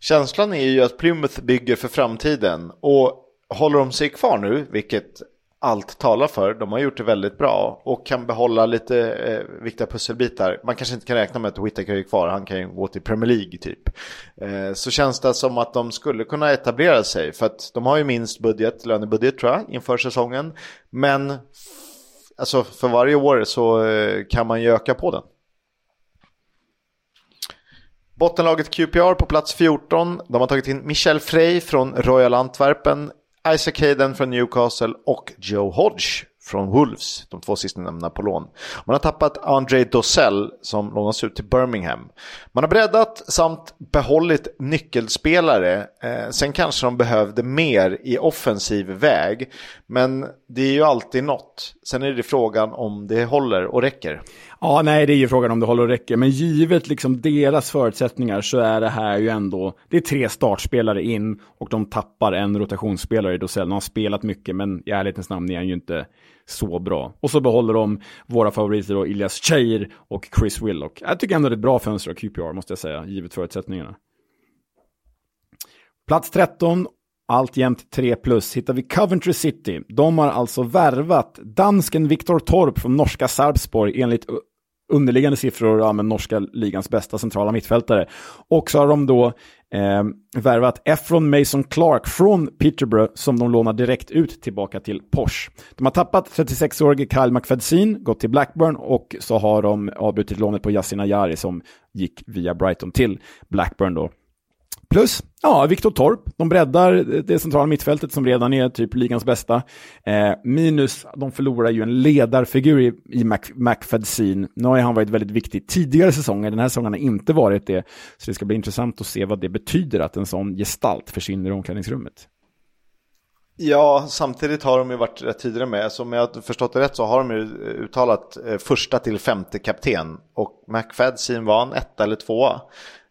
[0.00, 5.22] Känslan är ju att Plymouth bygger för framtiden och håller de sig kvar nu, vilket
[5.62, 6.54] allt talar för.
[6.54, 10.60] De har gjort det väldigt bra och kan behålla lite eh, viktiga pusselbitar.
[10.64, 13.02] Man kanske inte kan räkna med att Whittaker är kvar, han kan ju gå till
[13.02, 13.88] Premier League typ.
[14.40, 17.96] Eh, så känns det som att de skulle kunna etablera sig för att de har
[17.96, 20.52] ju minst budget, lönebudget tror jag, inför säsongen.
[20.90, 21.34] Men
[22.36, 25.22] alltså för varje år så eh, kan man ju öka på den.
[28.14, 30.20] Bottenlaget QPR på plats 14.
[30.28, 33.12] De har tagit in Michel Frey från Royal Antwerpen,
[33.48, 38.48] Isaac Hayden från Newcastle och Joe Hodge från Wolves, de två sistnämnda på lån.
[38.84, 42.08] Man har tappat André Dossell som lånas ut till Birmingham.
[42.52, 45.86] Man har breddat samt behållit nyckelspelare.
[46.02, 49.52] Eh, sen kanske de behövde mer i offensiv väg.
[49.86, 51.74] Men det är ju alltid något.
[51.86, 54.22] Sen är det frågan om det håller och räcker.
[54.62, 56.16] Ja, nej, det är ju frågan om det håller och räcker.
[56.16, 61.02] Men givet liksom deras förutsättningar så är det här ju ändå, det är tre startspelare
[61.02, 63.68] in och de tappar en rotationsspelare i Dosell.
[63.68, 66.06] De har spelat mycket, men i ärlighetens namn är han ju inte
[66.46, 67.14] så bra.
[67.20, 71.02] Och så behåller de våra favoriter då, Ilias Cheir och Chris Willock.
[71.02, 73.96] Jag tycker ändå det är ett bra fönster av QPR, måste jag säga, givet förutsättningarna.
[76.08, 76.86] Plats 13
[77.28, 79.80] alltjämt 3 plus, hittar vi Coventry City.
[79.88, 84.26] De har alltså värvat dansken Viktor Torp från norska Sarpsborg enligt
[84.90, 88.06] underliggande siffror, ja, men norska ligans bästa centrala mittfältare.
[88.48, 89.26] Och så har de då
[89.74, 90.04] eh,
[90.42, 95.50] värvat Efron Mason Clark från Peterborough som de lånar direkt ut tillbaka till Porsche.
[95.76, 100.62] De har tappat 36-årige Kyle McFadsin, gått till Blackburn och så har de avbrutit lånet
[100.62, 101.62] på Yasin Ayari som
[101.94, 104.10] gick via Brighton till Blackburn då.
[104.90, 106.20] Plus, ja, Viktor Torp.
[106.36, 109.62] De breddar det centrala mittfältet som redan är typ ligans bästa.
[110.04, 114.48] Eh, minus, de förlorar ju en ledarfigur i, i Mac, McFadsin.
[114.56, 116.50] Nu har han varit väldigt viktig tidigare säsonger.
[116.50, 117.86] Den här säsongen har inte varit det.
[118.16, 121.50] Så det ska bli intressant att se vad det betyder att en sån gestalt försvinner
[121.50, 122.28] i omklädningsrummet.
[123.56, 125.84] Ja, samtidigt har de ju varit rätt tidigare med.
[125.84, 127.40] Alltså, som jag har förstått det rätt så har de ju
[127.84, 130.18] uttalat eh, första till femte kapten.
[130.34, 132.60] Och McFadsin var en etta eller tvåa.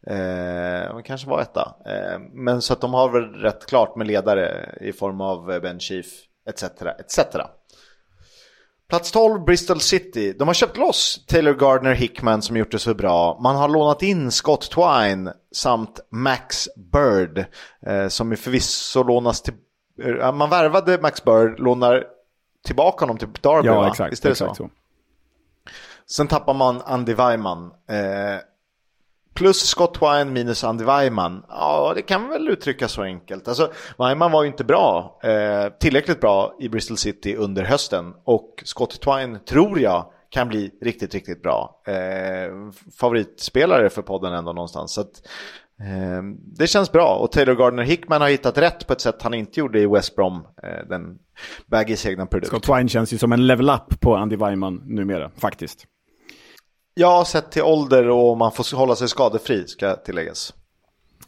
[0.10, 1.76] Eh, kanske var etta.
[1.86, 5.60] Eh, men så att de har väl rätt klart med ledare i form av eh,
[5.60, 6.06] Ben Chief
[6.50, 6.64] etc.
[6.64, 7.20] etc.
[8.90, 10.34] Plats 12, Bristol City.
[10.34, 13.40] De har köpt loss Taylor Gardner Hickman som gjort det så bra.
[13.44, 17.46] Man har lånat in Scott Twine samt Max Bird
[17.86, 19.54] eh, som förvisso lånas till...
[20.04, 22.04] Eh, man värvade Max Bird, lånar
[22.66, 23.88] tillbaka honom till Derby ja, va?
[23.88, 24.64] Exakt, Visst är det exakt så?
[24.64, 24.70] så?
[26.06, 27.66] Sen tappar man Andy Weiman.
[27.66, 28.40] Eh,
[29.34, 31.44] Plus Scott Wine minus Andy Weiman.
[31.50, 33.48] Ja, det kan väl uttryckas så enkelt.
[33.48, 38.14] Alltså, Weiman var ju inte bra, eh, tillräckligt bra i Bristol City under hösten.
[38.24, 41.82] Och Scott Twine tror jag kan bli riktigt, riktigt bra.
[41.88, 44.94] Eh, favoritspelare för podden ändå någonstans.
[44.94, 45.22] Så att,
[45.80, 46.24] eh,
[46.58, 47.16] det känns bra.
[47.16, 50.16] Och Taylor Gardner Hickman har hittat rätt på ett sätt han inte gjorde i West
[50.16, 50.48] Brom.
[50.64, 51.20] Eh, den
[51.68, 52.48] Baggys egna produkt.
[52.48, 55.86] Scott Twine känns ju som en level up på Andy Weiman numera, faktiskt.
[57.02, 60.54] Ja, sett till ålder och man får hålla sig skadefri ska tilläggas.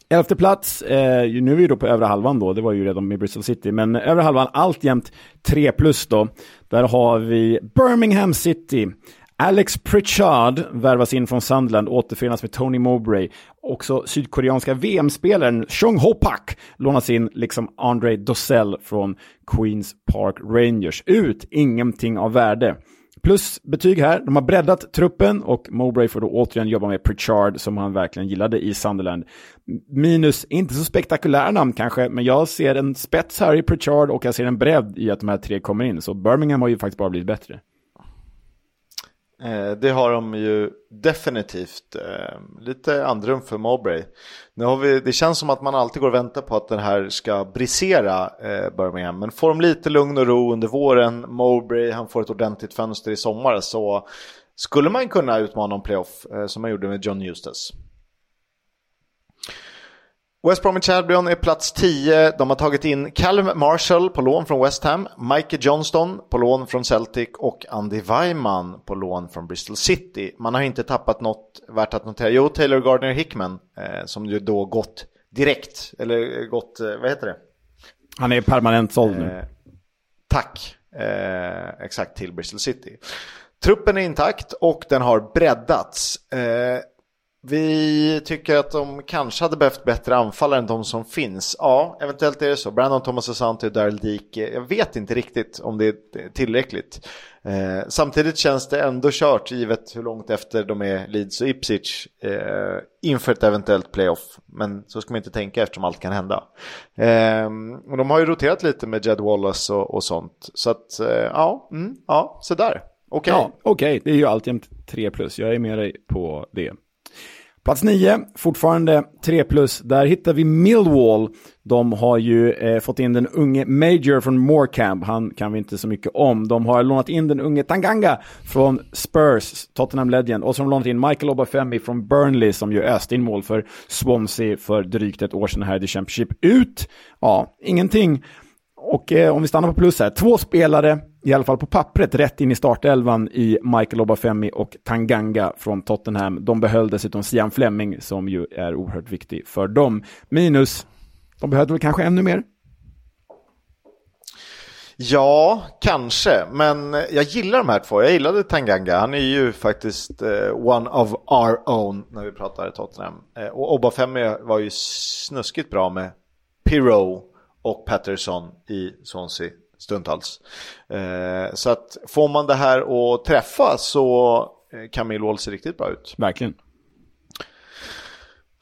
[0.08, 3.08] Elfte plats, eh, nu är vi då på övre halvan då, det var ju redan
[3.08, 5.12] med Bristol City, men övre halvan alltjämt
[5.42, 6.28] 3 plus då.
[6.68, 8.88] Där har vi Birmingham City,
[9.36, 13.28] Alex Pritchard värvas in från Sunderland, återförenas med Tony Mowbray.
[13.62, 19.16] Också sydkoreanska VM-spelaren Chung Ho Pak lånas in, liksom Andre Dossell från
[19.46, 21.02] Queens Park Rangers.
[21.06, 22.76] Ut, ingenting av värde.
[23.22, 27.60] Plus betyg här, de har breddat truppen och Mowbray får då återigen jobba med Pritchard
[27.60, 29.24] som han verkligen gillade i Sunderland.
[29.88, 34.24] Minus, inte så spektakulär namn kanske, men jag ser en spets här i Pritchard och
[34.24, 36.02] jag ser en bredd i att de här tre kommer in.
[36.02, 37.60] Så Birmingham har ju faktiskt bara blivit bättre.
[39.44, 41.96] Eh, det har de ju definitivt.
[41.96, 44.02] Eh, lite andrum för Mowbray.
[44.54, 46.78] Nu har vi, det känns som att man alltid går och väntar på att den
[46.78, 49.18] här ska brisera eh, Birmingham.
[49.18, 53.10] Men får de lite lugn och ro under våren, Mowbray, han får ett ordentligt fönster
[53.10, 54.08] i sommar så
[54.56, 57.74] skulle man kunna utmana om playoff som man gjorde med John Eustace.
[60.48, 62.30] West Bromwich Albion är plats 10.
[62.38, 66.66] De har tagit in Callum Marshall på lån från West Ham, Michael Johnston på lån
[66.66, 70.34] från Celtic och Andy Weimann på lån från Bristol City.
[70.38, 72.28] Man har inte tappat något värt att notera.
[72.28, 77.26] Jo, Taylor Gardner Hickman eh, som ju då gått direkt, eller gått, eh, vad heter
[77.26, 77.36] det?
[78.18, 79.24] Han är permanent såld nu.
[79.24, 79.44] Eh,
[80.28, 82.96] tack, eh, exakt till Bristol City.
[83.64, 86.18] Truppen är intakt och den har breddats.
[87.44, 91.56] Vi tycker att de kanske hade behövt bättre anfallare än de som finns.
[91.58, 92.70] Ja, eventuellt är det så.
[92.70, 94.50] Brandon Thomas Asante och Daryl Dike.
[94.52, 95.94] Jag vet inte riktigt om det är
[96.32, 97.08] tillräckligt.
[97.44, 102.06] Eh, samtidigt känns det ändå kört givet hur långt efter de är Leeds och Ipswich
[102.22, 104.38] eh, inför ett eventuellt playoff.
[104.46, 106.44] Men så ska man inte tänka eftersom allt kan hända.
[106.94, 107.46] Eh,
[107.90, 110.50] och de har ju roterat lite med Jed Wallace och, och sånt.
[110.54, 112.82] Så att eh, ja, mm, ja, så där.
[113.08, 113.32] Okej.
[113.32, 113.32] Okay.
[113.32, 113.96] Ja, okej.
[113.96, 114.00] Okay.
[114.04, 115.38] Det är ju alltjämt 3 plus.
[115.38, 116.72] Jag är med dig på det.
[117.64, 119.80] Plats 9, fortfarande 3 plus.
[119.80, 121.28] Där hittar vi Millwall.
[121.62, 125.06] De har ju eh, fått in den unge Major från Morecambe.
[125.06, 126.48] Han kan vi inte så mycket om.
[126.48, 130.44] De har lånat in den unge Tanganga från Spurs, Tottenham Legend.
[130.44, 133.42] Och så har de lånat in Michael Obafemi från Burnley som ju öste in mål
[133.42, 136.28] för Swansea för drygt ett år sedan här i The Championship.
[136.40, 136.88] Ut,
[137.20, 138.22] ja, ingenting.
[138.84, 142.14] Och eh, om vi stannar på plus här, två spelare, i alla fall på pappret,
[142.14, 146.44] rätt in i startelvan i Michael Obafemi och Tanganga från Tottenham.
[146.44, 150.04] De behöll dessutom Sian Fleming som ju är oerhört viktig för dem.
[150.28, 150.86] Minus,
[151.40, 152.42] de behövde väl kanske ännu mer?
[154.96, 158.02] Ja, kanske, men jag gillar de här två.
[158.02, 158.98] Jag gillade Tanganga.
[158.98, 163.14] Han är ju faktiskt eh, one of our own när vi pratar Tottenham.
[163.36, 166.10] Eh, och Obafemi var ju snuskigt bra med
[166.64, 167.31] Pirou
[167.62, 170.40] och Patterson i Swansea stundtals.
[170.88, 172.78] Eh, så att får man det här
[173.14, 174.38] att träffa så
[174.72, 176.14] eh, kan Millwall se riktigt bra ut.
[176.18, 176.54] Verkligen.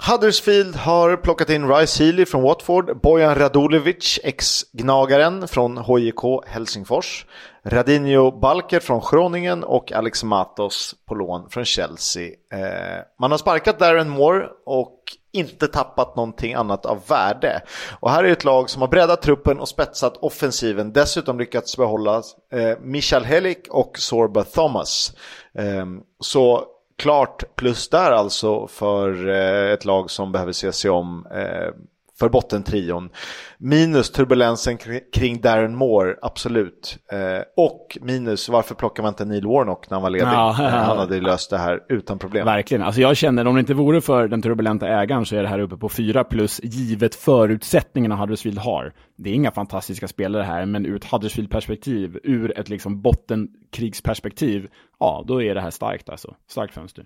[0.08, 7.26] Huddersfield har plockat in Rice Healy från Watford, Bojan Radulovic, ex-gnagaren från HJK Helsingfors,
[7.64, 12.26] Radinho Balker från Groningen och Alex Matos på lån från Chelsea.
[12.52, 14.98] Eh, man har sparkat Darren Moore och
[15.32, 17.62] inte tappat någonting annat av värde.
[18.00, 20.92] Och här är ett lag som har breddat truppen och spetsat offensiven.
[20.92, 22.22] Dessutom lyckats behålla
[22.52, 25.12] eh, Michal Helik och Sorba Thomas.
[25.54, 25.86] Eh,
[26.20, 26.64] så
[26.98, 31.74] klart plus där alltså för eh, ett lag som behöver se sig om eh,
[32.20, 33.10] för bottentrion.
[33.58, 34.78] Minus turbulensen
[35.12, 36.98] kring Darren Moore, absolut.
[37.12, 37.18] Eh,
[37.56, 40.26] och minus varför plockar man inte Neil Warnock när han var ledig?
[40.26, 42.44] Ja, han hade löst det här utan problem.
[42.44, 45.48] Verkligen, alltså jag känner om det inte vore för den turbulenta ägaren så är det
[45.48, 48.92] här uppe på fyra plus givet förutsättningarna Huddersfield har.
[49.16, 54.68] Det är inga fantastiska spelare här, men ur ett Huddersfield-perspektiv, ur ett liksom bottenkrigsperspektiv,
[54.98, 56.34] ja, då är det här starkt alltså.
[56.48, 57.04] Starkt fönster.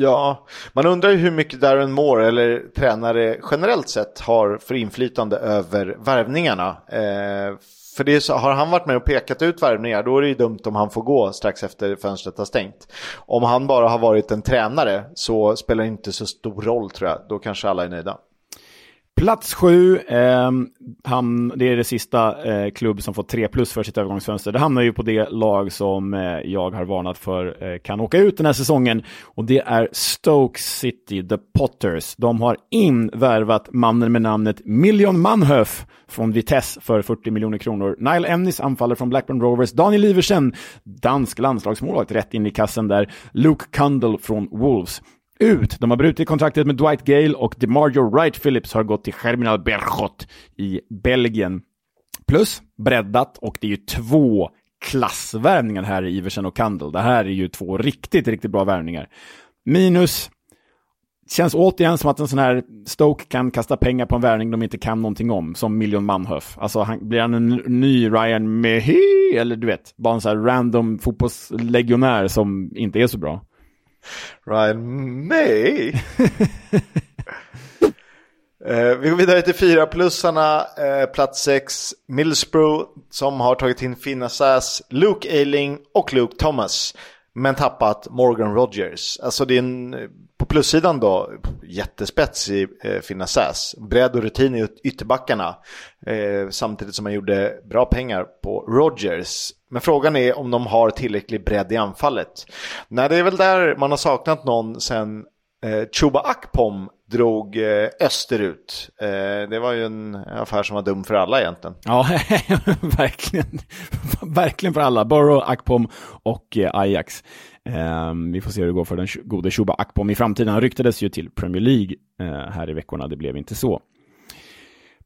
[0.00, 5.36] Ja, man undrar ju hur mycket Darren Moore eller tränare generellt sett har för inflytande
[5.36, 6.76] över värvningarna.
[6.88, 7.58] Eh,
[7.96, 10.34] för det så, har han varit med och pekat ut värvningar då är det ju
[10.34, 12.92] dumt om han får gå strax efter fönstret har stängt.
[13.16, 17.10] Om han bara har varit en tränare så spelar det inte så stor roll tror
[17.10, 17.18] jag.
[17.28, 18.18] Då kanske alla är nöjda.
[19.18, 20.50] Plats sju, eh,
[21.04, 24.52] ham, det är det sista eh, klubb som fått 3 plus för sitt övergångsfönster.
[24.52, 28.18] Det hamnar ju på det lag som eh, jag har varnat för eh, kan åka
[28.18, 29.02] ut den här säsongen.
[29.24, 32.16] Och det är Stoke City, The Potters.
[32.16, 37.96] De har invärvat mannen med namnet Million Manhoef från Vitesse för 40 miljoner kronor.
[37.98, 39.72] Nile Emnis anfaller från Blackburn Rovers.
[39.72, 40.54] Daniel Iversen,
[40.84, 43.12] dansk landslagsmålvakt, rätt in i kassen där.
[43.32, 45.02] Luke Kundle från Wolves
[45.38, 45.80] ut.
[45.80, 49.62] De har brutit kontraktet med Dwight Gale och DeMarjo Wright Phillips har gått till Germinal
[49.62, 51.62] Berchot i Belgien.
[52.26, 54.50] Plus breddat och det är ju två
[54.84, 56.92] klassvärvningar här i Iversen och Kandel.
[56.92, 59.08] Det här är ju två riktigt, riktigt bra värvningar.
[59.64, 60.30] Minus
[61.30, 64.62] känns återigen som att en sån här Stoke kan kasta pengar på en värvning de
[64.62, 66.58] inte kan någonting om, som Million Manhoef.
[66.58, 70.44] Alltså, han, blir han en ny Ryan Mehy, Eller du vet, bara en sån här
[70.44, 73.40] random fotbollslegionär som inte är så bra.
[74.46, 75.92] Ryan May?
[78.64, 80.66] Eh, vi går vidare till fyra plussarna.
[80.78, 86.94] Eh, plats sex, Middlesbrough som har tagit in Fina Sass, Luke Ayling och Luke Thomas.
[87.34, 89.18] Men tappat Morgan Rogers.
[89.22, 90.06] Alltså det är en, på
[90.48, 91.30] plussidan då,
[91.62, 93.26] jättespets i eh, Fina
[93.90, 95.56] Bredd och rutin i ytterbackarna.
[96.06, 99.50] Eh, samtidigt som man gjorde bra pengar på Rogers.
[99.70, 102.46] Men frågan är om de har tillräcklig bredd i anfallet.
[102.88, 105.24] Nej, det är väl där man har saknat någon sen
[105.64, 108.90] eh, Chuba Akpom drog eh, österut.
[109.00, 111.76] Eh, det var ju en affär som var dum för alla egentligen.
[111.84, 112.02] Ja,
[112.98, 113.58] verkligen.
[114.22, 115.04] verkligen för alla.
[115.04, 115.88] Borough, Akpom
[116.22, 117.24] och eh, Ajax.
[117.68, 120.52] Eh, vi får se hur det går för den gode Shuba Akpom i framtiden.
[120.52, 123.08] Han ryktades ju till Premier League eh, här i veckorna.
[123.08, 123.80] Det blev inte så.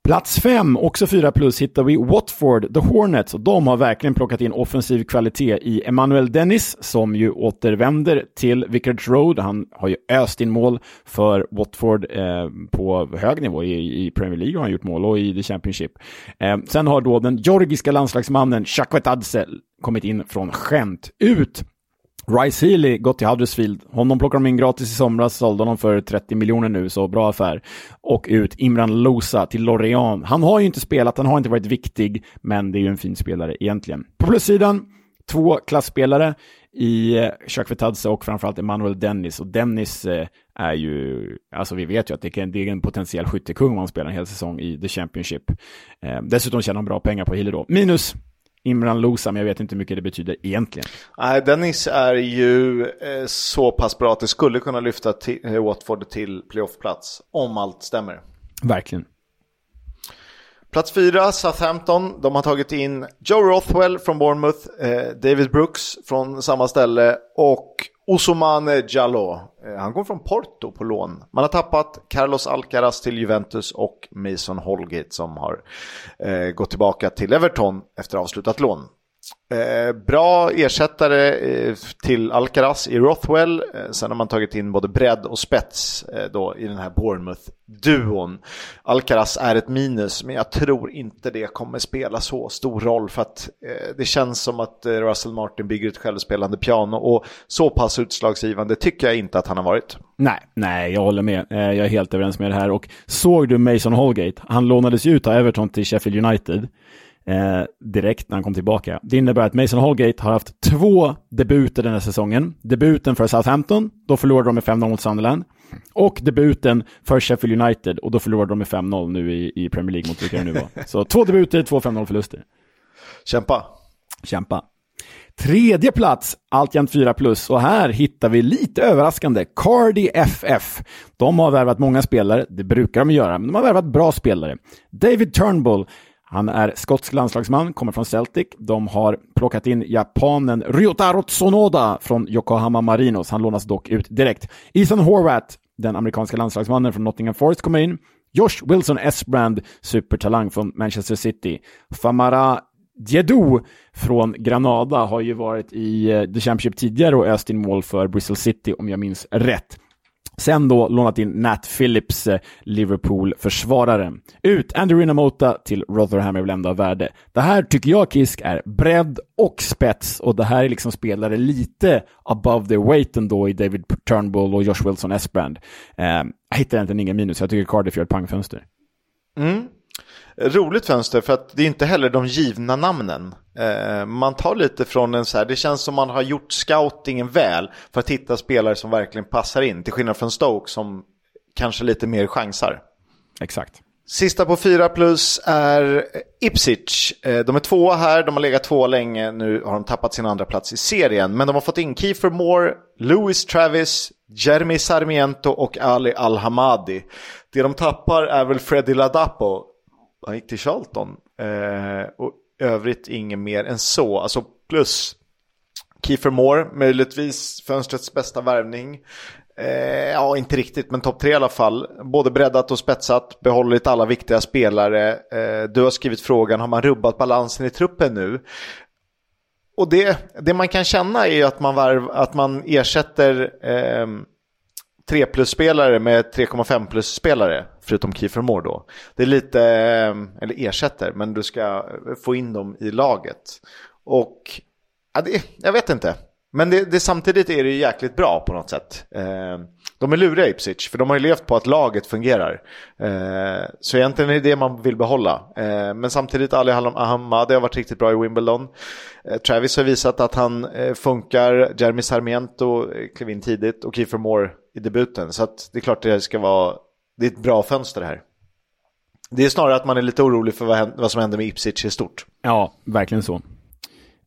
[0.05, 3.35] Plats fem, också fyra plus, hittar vi Watford, The Hornets.
[3.35, 8.67] Och de har verkligen plockat in offensiv kvalitet i Emmanuel Dennis, som ju återvänder till
[8.69, 9.39] Vicarage Road.
[9.39, 13.65] Han har ju öst in mål för Watford eh, på hög nivå.
[13.65, 15.93] I, I, Premier League har han gjort mål och i The Championship.
[16.39, 19.47] Eh, sen har då den georgiska landslagsmannen Shakvetadze
[19.83, 21.65] kommit in från skämt ut
[22.27, 23.83] Rice Healy gått till Huddersfield.
[23.91, 27.31] Honom plockade de in gratis i somras, sålde honom för 30 miljoner nu, så bra
[27.31, 27.63] affär.
[28.01, 30.27] Och ut Imran Losa till Lorient.
[30.27, 32.97] Han har ju inte spelat, han har inte varit viktig, men det är ju en
[32.97, 34.05] fin spelare egentligen.
[34.19, 34.87] På plussidan,
[35.31, 36.35] två klassspelare
[36.73, 39.41] i eh, Shakvetadze och framförallt Emanuel Dennis.
[39.41, 43.73] Och Dennis eh, är ju, alltså vi vet ju att det är en, potentiell skyttekung
[43.73, 45.51] om han spelar en hel säsong i The Championship.
[46.03, 47.65] Eh, dessutom tjänar han bra pengar på Healy då.
[47.69, 48.15] Minus
[48.65, 50.87] Imran Losa, men jag vet inte hur mycket det betyder egentligen.
[51.19, 55.65] Nej, Dennis är ju eh, så pass bra att det skulle kunna lyfta till, eh,
[55.65, 58.21] Watford till playoffplats, om allt stämmer.
[58.63, 59.05] Verkligen.
[60.71, 62.21] Plats fyra, Southampton.
[62.21, 67.77] De har tagit in Joe Rothwell från Bournemouth, eh, David Brooks från samma ställe och
[68.07, 69.41] Ousmane Jallo.
[69.65, 71.25] Eh, han kom från Porto på lån.
[71.33, 75.63] Man har tappat Carlos Alcaraz till Juventus och Mason Holgate som har
[76.19, 78.89] eh, gått tillbaka till Everton efter avslutat lån.
[79.53, 83.63] Eh, bra ersättare eh, till Alcaraz i Rothwell.
[83.75, 86.91] Eh, sen har man tagit in både bredd och spets eh, då i den här
[86.91, 88.39] Bournemouth-duon.
[88.83, 93.23] Alcaraz är ett minus, men jag tror inte det kommer spela så stor roll för
[93.23, 97.71] att eh, det känns som att eh, Russell Martin bygger ett självspelande piano och så
[97.71, 99.97] pass utslagsgivande tycker jag inte att han har varit.
[100.17, 101.47] Nej, nej, jag håller med.
[101.51, 102.71] Jag är helt överens med det här.
[102.71, 104.43] Och såg du Mason Holgate?
[104.49, 106.69] Han lånades ju ut av Everton till Sheffield United
[107.27, 109.01] eh, direkt när han kom tillbaka.
[109.03, 112.55] Det innebär att Mason Holgate har haft två debuter den här säsongen.
[112.63, 115.45] Debuten för Southampton, då förlorade de med 5-0 mot Sunderland.
[115.93, 119.93] Och debuten för Sheffield United, och då förlorade de med 5-0 nu i, i Premier
[119.93, 120.85] League mot vilka det nu var.
[120.87, 122.43] Så två debuter, två 5-0 förluster.
[123.25, 123.67] Kämpa.
[124.25, 124.65] Kämpa.
[125.39, 127.51] Tredje plats, alltjämt 4 plus.
[127.51, 130.83] Och här hittar vi lite överraskande Cardi FF.
[131.17, 134.57] De har värvat många spelare, det brukar de göra, men de har värvat bra spelare.
[134.91, 135.87] David Turnbull
[136.33, 138.47] han är skotsk landslagsman, kommer från Celtic.
[138.59, 143.31] De har plockat in japanen Ryotaro Tsunoda från Yokohama Marinos.
[143.31, 144.49] Han lånas dock ut direkt.
[144.75, 147.99] Ethan Horvath, den amerikanska landslagsmannen från Nottingham Forest, kommer in.
[148.33, 151.59] Josh Wilson Esbrand, supertalang från Manchester City.
[152.03, 152.61] Famara
[153.09, 153.61] Djedou
[153.95, 158.09] från Granada har ju varit i eh, The Championship tidigare och öst in mål för
[158.09, 159.79] Bristol City om jag minns rätt.
[160.37, 164.13] Sen då lånat in Nat Phillips, eh, Liverpool-försvarare.
[164.43, 167.13] Ut Andy Rinamota till Rotherham är väl ändå av värde.
[167.33, 171.37] Det här tycker jag, Kisk, är bredd och spets och det här är liksom spelare
[171.37, 175.59] lite above their weight ändå i David Turnbull och Josh Wilson Esbrand.
[175.97, 176.07] Eh,
[176.51, 178.65] jag hittar egentligen inga minus, jag tycker Cardiff gör ett pangfönster.
[179.37, 179.69] Mm
[180.39, 183.35] roligt fönster för att det är inte heller de givna namnen.
[183.59, 187.29] Eh, man tar lite från en så här, det känns som man har gjort scoutingen
[187.29, 189.85] väl för att hitta spelare som verkligen passar in.
[189.85, 191.03] Till skillnad från Stoke som
[191.57, 192.83] kanske lite mer chansar.
[193.41, 193.81] Exakt.
[194.07, 196.05] Sista på fyra plus är
[196.41, 197.13] Ipswich.
[197.23, 200.27] Eh, de är tvåa här, de har legat tvåa länge, nu har de tappat sin
[200.27, 201.37] andra plats i serien.
[201.37, 207.03] Men de har fått in Kiefer Moore, Louis Travis, Jeremy Sarmiento och Ali Al-Hamadi.
[207.53, 209.72] Det de tappar är väl Freddy Ladapo
[210.27, 211.17] han gick till Charlton.
[211.41, 214.19] Eh, och övrigt inget mer än så.
[214.19, 215.17] Alltså plus
[216.07, 219.01] Kiefer Moore, möjligtvis fönstrets bästa värvning.
[219.57, 221.87] Eh, ja, inte riktigt, men topp tre i alla fall.
[222.05, 225.13] Både breddat och spetsat, behållit alla viktiga spelare.
[225.13, 228.41] Eh, du har skrivit frågan, har man rubbat balansen i truppen nu?
[229.77, 234.07] Och det, det man kan känna är att man, varv, att man ersätter eh,
[235.09, 238.87] 3 plus-spelare med 3,5 plus-spelare, förutom Kiefer Moore då.
[239.17, 241.87] Det är lite, eh, eller ersätter, men du ska
[242.25, 243.61] få in dem i laget.
[244.05, 244.61] Och
[245.15, 246.15] ja, det, jag vet inte.
[246.55, 249.05] Men det, det, samtidigt är det jäkligt bra på något sätt.
[249.15, 249.59] Eh,
[249.99, 252.63] de är luriga Ipswich, för de har ju levt på att laget fungerar.
[253.01, 255.53] Eh, så egentligen är det det man vill behålla.
[255.57, 258.69] Eh, men samtidigt, Ali Ahmadi har varit riktigt bra i Wimbledon.
[259.25, 261.75] Eh, Travis har visat att han eh, funkar.
[261.77, 265.33] Jeremy Sarmiento klev in tidigt och Kiefer Moore i debuten.
[265.33, 266.77] Så det är klart det ska vara,
[267.23, 268.21] det är ett bra fönster här.
[269.31, 271.85] Det är snarare att man är lite orolig för vad, vad som händer med Ipswich
[271.85, 272.27] i stort.
[272.43, 273.41] Ja, verkligen så.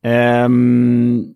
[0.03, 1.35] Um...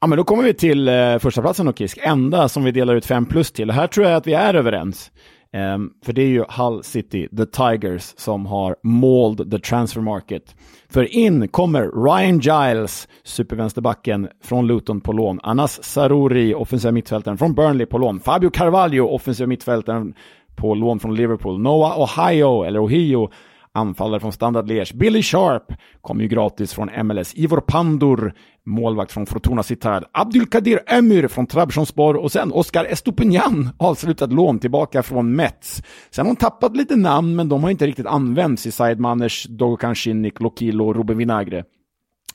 [0.00, 2.94] Ja, men då kommer vi till eh, första platsen och Kisk, enda som vi delar
[2.94, 3.68] ut 5 plus till.
[3.68, 5.10] Och här tror jag att vi är överens.
[5.56, 10.56] Um, för det är ju Hull City, the Tigers, som har mauled the transfer market.
[10.88, 15.40] För in kommer Ryan Giles, supervänsterbacken från Luton på lån.
[15.42, 18.20] Anas Saruri, offensiva mittfältaren från Burnley på lån.
[18.20, 20.14] Fabio Carvalho, offensiva mittfältaren
[20.62, 21.60] på lån från Liverpool.
[21.60, 23.30] Noah Ohio, eller Ohio,
[23.72, 24.96] anfallare från Standard Liège.
[24.96, 27.34] Billy Sharp kom ju gratis från MLS.
[27.34, 28.34] Ivor Pandur,
[28.66, 30.04] målvakt från Fortuna Sittard.
[30.12, 35.82] Abdulkadir Emir från Trabzonspor och sen Oscar Estopignan, avslutat lån tillbaka från Mets.
[36.10, 39.46] Sen har hon tappat lite namn, men de har inte riktigt använts i Said Manners,
[39.48, 41.64] Dogokan Shinnik, Lokilo och Ruben Vinagre.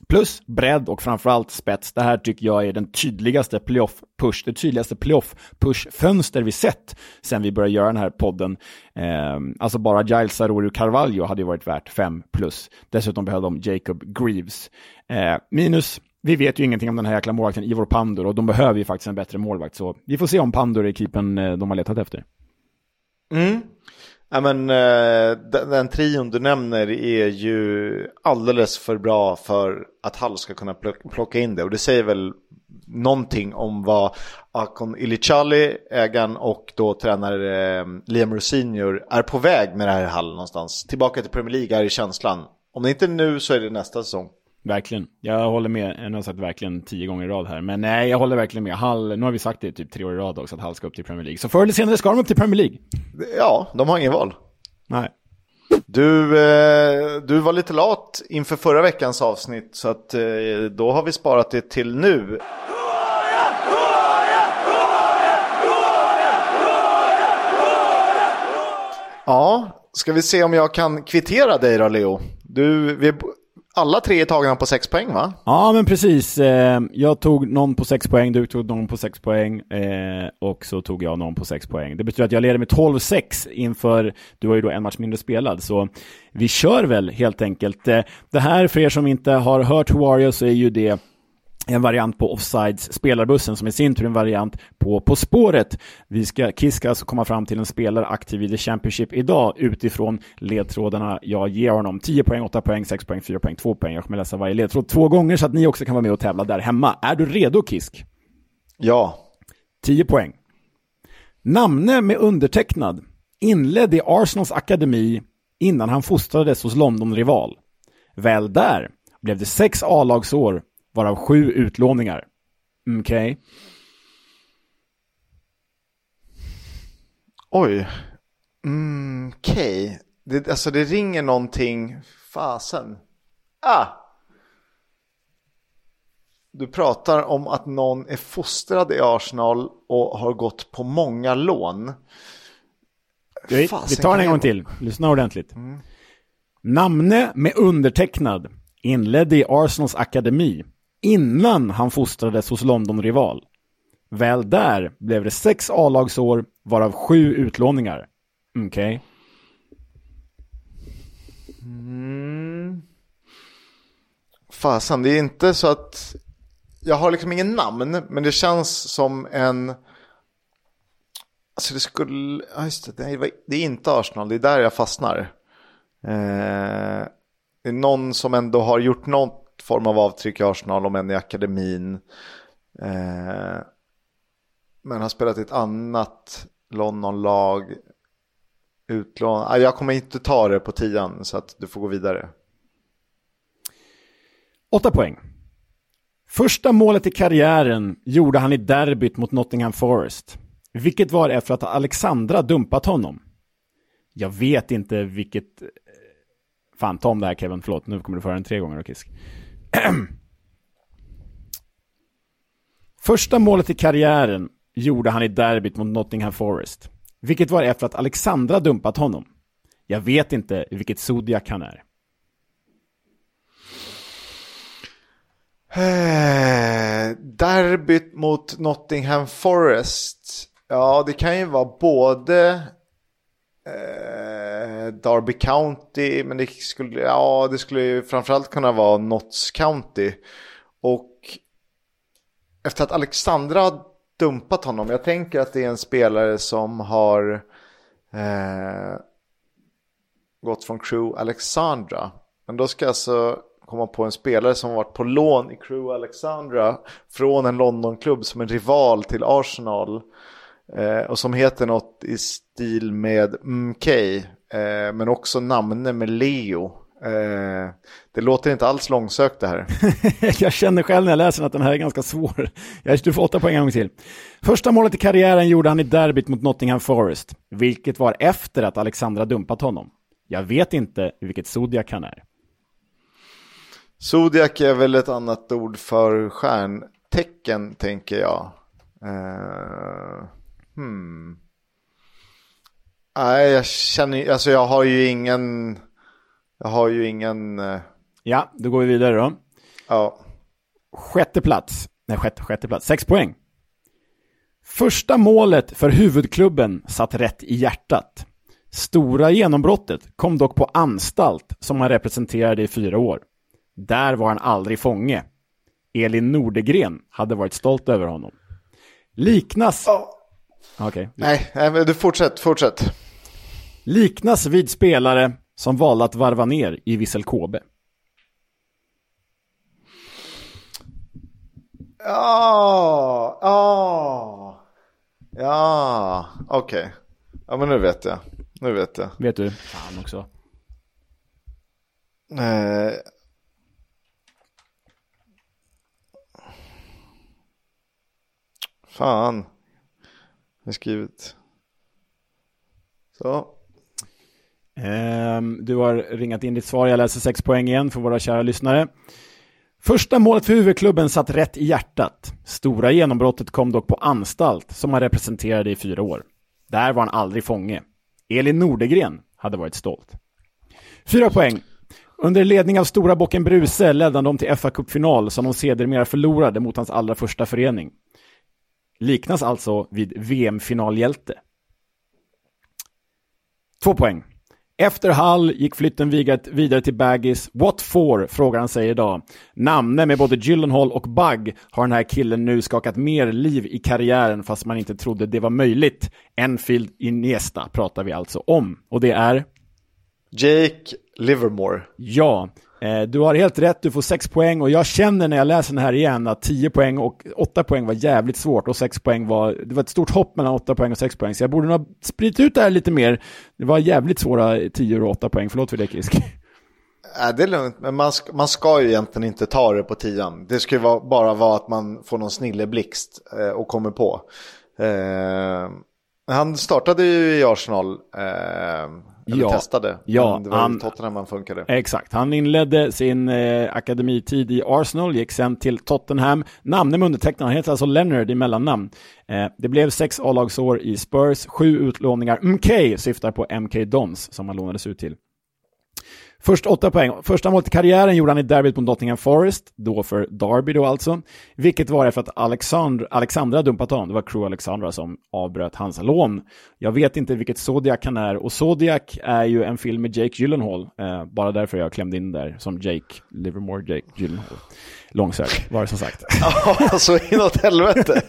[0.08, 1.92] Plus bredd och framförallt spets.
[1.92, 7.52] Det här tycker jag är den tydligaste playoff-push, det tydligaste playoff-push-fönster vi sett sen vi
[7.52, 8.56] började göra den här podden.
[8.94, 12.70] Eh, alltså bara Giles Sarori Carvalho hade ju varit värt 5 plus.
[12.90, 14.70] Dessutom behövde de Jacob Greaves.
[15.08, 18.46] Eh, minus, vi vet ju ingenting om den här jäkla målvakten Ivor Pandur och de
[18.46, 19.74] behöver ju faktiskt en bättre målvakt.
[19.74, 22.24] Så vi får se om Pandur är keepern eh, de har letat efter.
[23.32, 23.60] Mm.
[24.30, 30.16] Ja, men, eh, den, den trion du nämner är ju alldeles för bra för att
[30.16, 30.74] Hall ska kunna
[31.10, 31.62] plocka in det.
[31.62, 32.32] Och det säger väl
[32.86, 34.16] någonting om vad
[34.52, 40.04] Akon Ilichali, ägaren och då tränare eh, Liam Rosinior är på väg med det här
[40.04, 40.84] Hall någonstans.
[40.84, 42.44] Tillbaka till Premier League är i känslan.
[42.72, 44.28] Om det inte är nu så är det nästa säsong.
[44.64, 45.06] Verkligen.
[45.20, 45.96] Jag håller med.
[46.02, 47.60] Jag har sagt verkligen tio gånger i rad här.
[47.60, 48.74] Men nej, jag håller verkligen med.
[48.74, 50.86] Hall, nu har vi sagt det typ tre år i rad också, att Hall ska
[50.86, 51.38] upp till Premier League.
[51.38, 52.78] Så förr eller senare ska de upp till Premier League.
[53.38, 54.34] Ja, de har ingen val.
[54.86, 55.08] Nej.
[55.86, 60.20] Du, eh, du var lite lat inför förra veckans avsnitt, så att eh,
[60.70, 62.38] då har vi sparat det till nu.
[69.26, 72.20] Ja, ska vi se om jag kan kvittera dig då, Leo?
[72.42, 73.12] Du, vi,
[73.78, 75.32] alla tre är tagna på sex poäng va?
[75.44, 76.38] Ja men precis.
[76.38, 80.64] Eh, jag tog någon på sex poäng, du tog någon på sex poäng eh, och
[80.64, 81.96] så tog jag någon på sex poäng.
[81.96, 85.18] Det betyder att jag leder med 12-6 inför, du har ju då en match mindre
[85.18, 85.88] spelad, så
[86.32, 87.88] vi kör väl helt enkelt.
[87.88, 88.00] Eh,
[88.30, 91.00] det här för er som inte har hört Who Are You så är ju det
[91.68, 95.78] en variant på Offsides spelarbussen som i sin tur är en variant på På spåret.
[96.08, 99.54] Vi ska, Kiss ska alltså komma fram till en spelare aktiv i The Championship idag
[99.56, 102.00] utifrån ledtrådarna jag ger honom.
[102.00, 103.94] 10 poäng, 8 poäng, 6 poäng, 4 poäng, 2 poäng.
[103.94, 106.20] Jag kommer läsa varje ledtråd två gånger så att ni också kan vara med och
[106.20, 106.98] tävla där hemma.
[107.02, 108.04] Är du redo Kisk?
[108.76, 109.18] Ja.
[109.82, 110.32] 10 poäng.
[111.42, 113.04] Namne med undertecknad
[113.40, 115.22] inledde i Arsenals akademi
[115.60, 117.58] innan han fostrades hos London-rival.
[118.16, 118.90] Väl där
[119.22, 120.62] blev det sex A-lagsår
[120.98, 122.26] varav sju utlåningar.
[123.00, 123.32] Okej.
[123.32, 123.36] Okay.
[127.50, 127.88] Oj.
[128.64, 129.84] Mm, Okej.
[129.86, 129.98] Okay.
[130.24, 131.96] Det, alltså det ringer någonting.
[132.32, 132.98] Fasen.
[133.60, 133.86] Ah!
[136.52, 141.92] Du pratar om att någon är fostrad i Arsenal och har gått på många lån.
[143.48, 144.64] Vi, vi tar den en gång till.
[144.80, 145.52] Lyssna ordentligt.
[145.52, 145.78] Mm.
[146.62, 148.48] Namne med undertecknad
[148.82, 150.64] inledde i Arsenals akademi
[151.00, 153.44] innan han fostrades hos London-rival.
[154.10, 158.06] Väl där blev det sex A-lagsår, varav sju utlåningar.
[158.66, 158.68] Okej.
[158.68, 159.00] Okay.
[161.62, 162.82] Mm.
[164.52, 166.14] Fasen, det är inte så att
[166.80, 169.68] jag har liksom ingen namn, men det känns som en...
[171.54, 172.44] Alltså det skulle...
[172.56, 175.18] Ja, just det, det är inte Arsenal, det är där jag fastnar.
[176.02, 177.06] Eh,
[177.62, 181.10] det är någon som ändå har gjort något form av avtryck i Arsenal, om än
[181.10, 181.94] i akademin.
[182.82, 183.58] Eh,
[184.82, 187.74] men har spelat i ett annat London-lag.
[188.88, 189.44] Utlån.
[189.48, 192.28] Ah, jag kommer inte ta det på tian så att du får gå vidare.
[194.70, 195.18] Åtta poäng.
[196.28, 200.38] Första målet i karriären gjorde han i derbyt mot Nottingham Forest.
[200.72, 203.22] Vilket var efter att Alexandra dumpat honom.
[204.12, 205.62] Jag vet inte vilket...
[206.76, 207.86] Fan, ta om det här Kevin, förlåt.
[207.86, 209.08] Nu kommer du få höra den tre gånger, Kisk.
[213.00, 216.90] Första målet i karriären gjorde han i derbyt mot Nottingham Forest.
[217.20, 219.24] Vilket var efter att Alexandra dumpat honom.
[219.86, 221.82] Jag vet inte vilket Zodiac han är.
[225.72, 230.48] Eh, derbyt mot Nottingham Forest.
[230.68, 232.62] Ja, det kan ju vara både
[233.68, 240.12] eh, Derby County, men det skulle, ja, det skulle ju framförallt kunna vara Notts County.
[240.80, 241.38] Och
[242.64, 243.80] efter att Alexandra har
[244.18, 247.44] dumpat honom, jag tänker att det är en spelare som har
[248.12, 249.00] eh,
[250.42, 252.10] gått från Crew Alexandra.
[252.46, 255.94] Men då ska jag alltså komma på en spelare som varit på lån i Crew
[255.94, 256.78] Alexandra
[257.10, 260.02] från en Londonklubb som en rival till Arsenal.
[260.76, 264.22] Eh, och som heter något i stil med MK, eh,
[264.94, 266.64] men också namne med Leo.
[267.04, 267.70] Eh,
[268.14, 269.66] det låter inte alls långsökt det här.
[270.42, 272.50] jag känner själv när jag läser att den här är ganska svår.
[272.82, 273.90] Jag du får åtta poäng en gång till.
[274.42, 278.76] Första målet i karriären gjorde han i derbyt mot Nottingham Forest, vilket var efter att
[278.76, 279.90] Alexandra dumpat honom.
[280.28, 282.22] Jag vet inte vilket Zodiac han är.
[283.98, 288.50] Zodiac är väl ett annat ord för stjärntecken, tänker jag.
[289.04, 290.24] Uh,
[290.78, 291.38] hmm.
[293.18, 295.78] Nej, jag känner alltså jag har ju ingen,
[296.58, 297.58] jag har ju ingen.
[297.58, 297.80] Uh...
[298.22, 299.32] Ja, då går vi vidare då.
[299.88, 300.18] Ja.
[300.92, 303.34] Sjätte plats, nej sjätte, sjätte plats, sex poäng.
[304.64, 308.26] Första målet för huvudklubben satt rätt i hjärtat.
[308.70, 313.22] Stora genombrottet kom dock på anstalt som han representerade i fyra år.
[313.76, 315.24] Där var han aldrig fånge.
[315.94, 318.32] Elin Nordegren hade varit stolt över honom.
[319.14, 319.88] Liknas...
[319.88, 320.17] Oh.
[320.80, 321.08] Okay.
[321.14, 322.92] Nej, nej, du fortsätt, fortsätt.
[323.84, 327.62] Liknas vid spelare som valde att varva ner i Vissel Kobe.
[331.98, 334.64] Ja, ja,
[335.30, 336.80] ja, okej.
[336.80, 336.92] Okay.
[337.46, 338.18] Ja, men nu vet jag.
[338.60, 339.10] Nu vet jag.
[339.18, 339.50] Vet du?
[339.50, 340.26] Fan också.
[342.40, 342.92] Eh,
[348.88, 349.44] Fan
[350.68, 351.36] är skrivet.
[353.18, 353.46] Så.
[355.38, 356.86] Um, du har ringat in ditt svar.
[356.86, 358.88] Jag läser sex poäng igen för våra kära lyssnare.
[359.82, 362.32] Första målet för huvudklubben satt rätt i hjärtat.
[362.44, 366.24] Stora genombrottet kom dock på anstalt som han representerade i fyra år.
[366.68, 367.82] Där var han aldrig fånge.
[368.28, 370.12] Elin Nordegren hade varit stolt.
[371.06, 371.62] Fyra poäng.
[372.22, 376.60] Under ledning av stora bocken Bruse ledde han dem till FA-cupfinal som de sedermera förlorade
[376.60, 377.90] mot hans allra första förening
[379.00, 381.34] liknas alltså vid VM-finalhjälte.
[383.84, 384.24] Två poäng.
[384.80, 386.10] Efter Hall gick flytten
[386.52, 387.50] vidare till Baggis.
[387.52, 388.26] What for?
[388.26, 389.22] frågar han sig idag.
[389.54, 393.78] Namne med både Gyllenhaal och Bug har den här killen nu skakat mer liv i
[393.78, 396.10] karriären fast man inte trodde det var möjligt.
[396.36, 398.78] Enfield Iniesta pratar vi alltså om.
[398.88, 399.44] Och det är?
[400.30, 401.82] Jake Livermore.
[401.96, 402.48] Ja,
[402.80, 405.74] Eh, du har helt rätt, du får 6 poäng och jag känner när jag läser
[405.74, 409.26] den här igen att 10 poäng och 8 poäng var jävligt svårt och 6 poäng
[409.26, 411.68] var, det var ett stort hopp mellan 8 poäng och 6 poäng så jag borde
[411.68, 413.22] nog ha spridit ut det här lite mer.
[413.58, 416.12] Det var jävligt svåra 10 och 8 poäng, förlåt för det Kisk.
[417.18, 419.94] Nej, det är lugnt, men man ska, man ska ju egentligen inte ta det på
[419.94, 420.46] tian.
[420.48, 424.20] Det ska ju vara, bara vara att man får någon snilleblixt eh, och kommer på.
[424.78, 425.68] Eh,
[426.28, 427.98] han startade ju i Arsenal.
[428.16, 428.22] Eh,
[429.32, 429.98] eller ja, testade.
[430.04, 431.64] Ja, det var han, Tottenham han funkade.
[431.68, 432.12] Exakt.
[432.12, 436.44] Han inledde sin eh, akademitid i Arsenal, gick sen till Tottenham.
[436.62, 438.90] Namnen med undertecknad, han heter alltså Leonard i mellannamn.
[439.28, 442.38] Eh, det blev sex A-lagsår i Spurs, sju utlåningar.
[442.42, 445.16] MK syftar på MK Dons som han lånades ut till.
[446.42, 447.12] Först åtta poäng.
[447.22, 450.86] Första målet i karriären gjorde han i derbyt mot Nottingham Forest, då för Derby då
[450.86, 451.22] alltså.
[451.56, 454.08] Vilket var efter att Alexandra, Alexandra dumpat honom.
[454.08, 456.40] Det var Crew Alexandra som avbröt hans lån.
[456.78, 460.42] Jag vet inte vilket Zodiac han är och Zodiac är ju en film med Jake
[460.42, 460.82] Gyllenhaal.
[460.82, 464.58] Eh, bara därför jag klämde in där som Jake, Livermore Jake Gyllenhaal.
[465.10, 466.24] Långsökt var det som sagt.
[466.40, 468.22] Ja, alltså inåt helvete.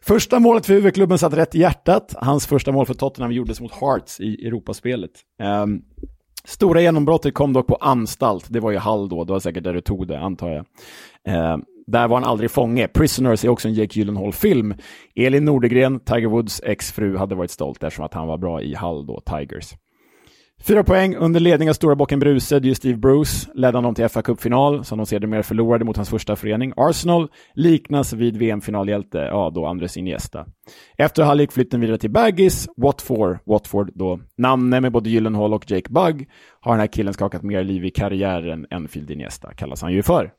[0.00, 2.14] Första målet för huvudklubben satt rätt i hjärtat.
[2.16, 5.10] Hans första mål för Tottenham gjordes mot Hearts i Europaspelet.
[5.62, 5.82] Um,
[6.46, 8.46] Stora genombrottet kom dock på anstalt.
[8.48, 10.64] Det var ju Hall då, det var säkert där du tog det, antar jag.
[11.28, 11.56] Eh,
[11.86, 12.88] där var han aldrig fånge.
[12.88, 14.74] Prisoners är också en Jake Gyllenhaal-film.
[15.14, 19.06] Elin Nordegren, Tiger Woods exfru, hade varit stolt eftersom att han var bra i Hall
[19.06, 19.74] då, Tigers.
[20.62, 24.08] Fyra poäng under ledning av stora bocken Bruse, det är Steve Bruce, ledde honom till
[24.08, 26.72] fa Cup-final, som de sedermera förlorade mot hans första förening.
[26.76, 30.46] Arsenal liknas vid VM-finalhjälte, ja då Andres Iniesta.
[30.98, 35.70] Efter Hall gick flytten vidare till Baggis, Watford, Watford då, namne med både Gyllenhaal och
[35.70, 36.28] Jake Bugg,
[36.60, 40.02] har den här killen skakat mer liv i karriären än Field Iniesta, kallas han ju
[40.02, 40.32] för.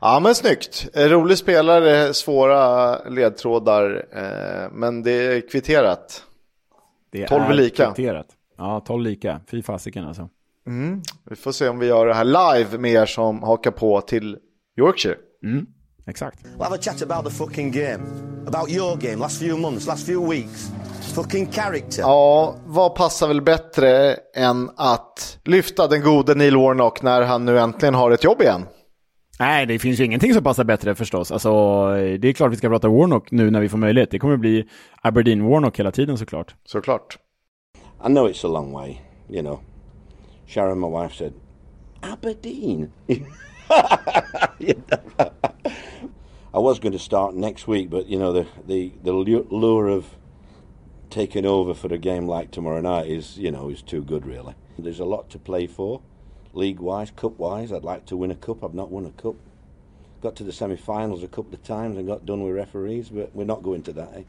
[0.00, 6.22] Ja men snyggt, rolig spelare, svåra ledtrådar, eh, men det är kvitterat.
[7.12, 7.86] Det 12 är lika.
[7.86, 8.26] kvitterat.
[8.58, 9.40] Ja, 12 lika.
[9.50, 10.28] Fy fasiken alltså.
[10.66, 11.02] Mm.
[11.30, 14.36] Vi får se om vi gör det här live med er som hakar på till
[14.78, 15.16] Yorkshire.
[15.44, 15.66] Mm.
[16.06, 16.44] Exakt.
[16.44, 17.98] We'll have a chat about the fucking game.
[18.46, 20.72] About your game, last few months, last few weeks.
[21.14, 22.00] Fucking character.
[22.00, 27.58] Ja, vad passar väl bättre än att lyfta den gode Neil Warnock när han nu
[27.58, 28.62] äntligen har ett jobb igen?
[29.38, 31.32] Nej, det finns ju ingenting som passar bättre förstås.
[31.32, 31.50] Alltså,
[31.94, 34.10] det är klart vi ska prata Warnock nu när vi får möjlighet.
[34.10, 34.68] Det kommer bli
[35.02, 36.54] Aberdeen-Warnock hela tiden såklart.
[36.64, 37.18] Såklart.
[38.00, 39.62] I know it's a long way, you know.
[40.46, 41.34] Sharon, my wife, said,
[42.02, 42.92] Aberdeen?
[43.70, 44.22] I
[46.58, 50.06] was going to start next week, but, you know, the, the, the lure of
[51.10, 54.54] taking over for a game like tomorrow night is, you know, is too good, really.
[54.78, 56.02] There's a lot to play for,
[56.52, 57.72] league-wise, cup-wise.
[57.72, 58.62] I'd like to win a cup.
[58.62, 59.36] I've not won a cup.
[60.20, 63.44] Got to the semi-finals a couple of times and got done with referees, but we're
[63.44, 64.12] not going to that.
[64.14, 64.22] Eh?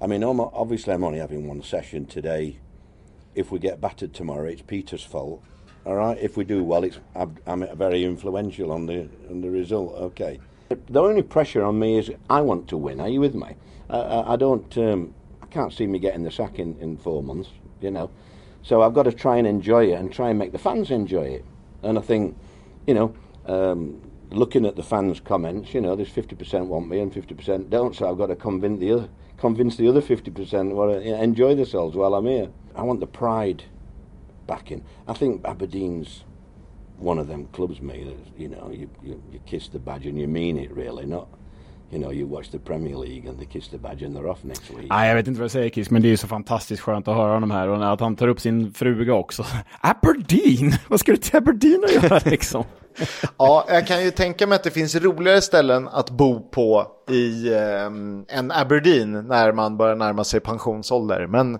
[0.00, 2.58] I mean, obviously, I'm only having one session today.
[3.38, 5.44] If we get battered tomorrow, it's Peter's fault.
[5.86, 6.18] All right.
[6.18, 9.94] If we do well, it's I'm, I'm very influential on the on the result.
[9.94, 10.40] Okay.
[10.68, 12.98] The only pressure on me is I want to win.
[13.00, 13.54] Are you with me?
[13.88, 14.76] Uh, I don't.
[14.76, 17.50] Um, I can't see me getting the sack in, in four months.
[17.80, 18.10] You know,
[18.62, 21.26] so I've got to try and enjoy it and try and make the fans enjoy
[21.26, 21.44] it.
[21.84, 22.36] And I think,
[22.88, 23.14] you know,
[23.46, 27.94] um, looking at the fans' comments, you know, there's 50% want me and 50% don't.
[27.94, 29.08] So I've got to convince the other
[29.38, 32.50] convince the other 50% well, enjoy themselves while I'm here.
[32.78, 33.64] I want the pride
[34.46, 34.84] back in.
[35.06, 36.24] I think Aberdeen's
[36.98, 38.06] one of them clubs, mate.
[38.38, 41.28] You know, you, you, you kiss the badge and you mean it really, not
[41.90, 44.44] you know, you watch the Premier League and they kiss the badge and they're off
[44.44, 44.86] next week.
[44.90, 47.08] Nej, jag vet inte vad jag säger Kiss, men det är ju så fantastiskt skönt
[47.08, 49.44] att höra honom här och att han tar upp sin fruga också.
[49.80, 50.72] Aberdeen?
[50.88, 52.64] Vad ska du till Aberdeen att göra liksom?
[53.38, 57.52] ja, jag kan ju tänka mig att det finns roligare ställen att bo på i
[57.52, 61.26] eh, än Aberdeen när man börjar närma sig pensionsålder.
[61.26, 61.58] Men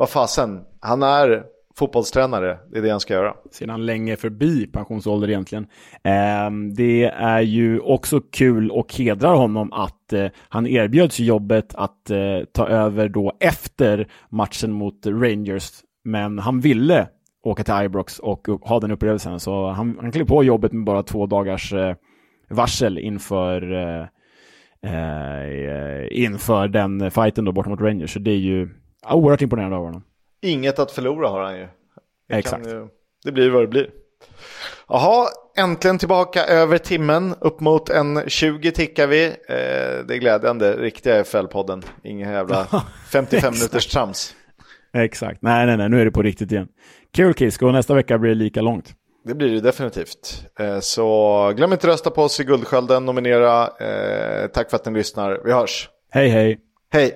[0.00, 1.42] vad fasen, han är
[1.76, 3.34] fotbollstränare, det är det han ska göra.
[3.50, 5.66] Sedan länge förbi pensionsålder egentligen.
[6.02, 12.10] Eh, det är ju också kul och hedrar honom att eh, han erbjöds jobbet att
[12.10, 12.18] eh,
[12.52, 15.70] ta över då efter matchen mot Rangers.
[16.04, 17.08] Men han ville
[17.42, 19.40] åka till Ibrox och ha den upplevelsen.
[19.40, 21.94] Så han, han klev på jobbet med bara två dagars eh,
[22.48, 24.06] varsel inför, eh,
[24.92, 28.12] eh, inför den fighten då bort mot Rangers.
[28.12, 30.02] Så det är ju oerhört imponerande av honom.
[30.42, 31.68] Inget att förlora har han ju.
[32.28, 32.66] Det Exakt.
[32.66, 32.88] Ju,
[33.24, 33.90] det blir vad det blir.
[34.88, 37.34] Jaha, äntligen tillbaka över timmen.
[37.40, 39.24] Upp mot en 20 tickar vi.
[39.26, 39.34] Eh,
[40.06, 40.76] det är glädjande.
[40.76, 41.84] Riktiga FL-podden.
[42.04, 42.66] Inga jävla
[43.12, 44.34] 55 minuters trams.
[44.92, 45.42] Exakt.
[45.42, 45.88] Nej, nej, nej.
[45.88, 46.68] Nu är det på riktigt igen.
[47.14, 47.70] Kul Kisko.
[47.70, 48.94] Nästa vecka blir det lika långt.
[49.24, 50.46] Det blir det definitivt.
[50.60, 53.04] Eh, så glöm inte rösta på oss i Guldskölden.
[53.06, 53.62] Nominera.
[53.62, 55.40] Eh, tack för att ni lyssnar.
[55.44, 55.88] Vi hörs.
[56.10, 56.60] Hej, hej.
[56.92, 57.14] Hej.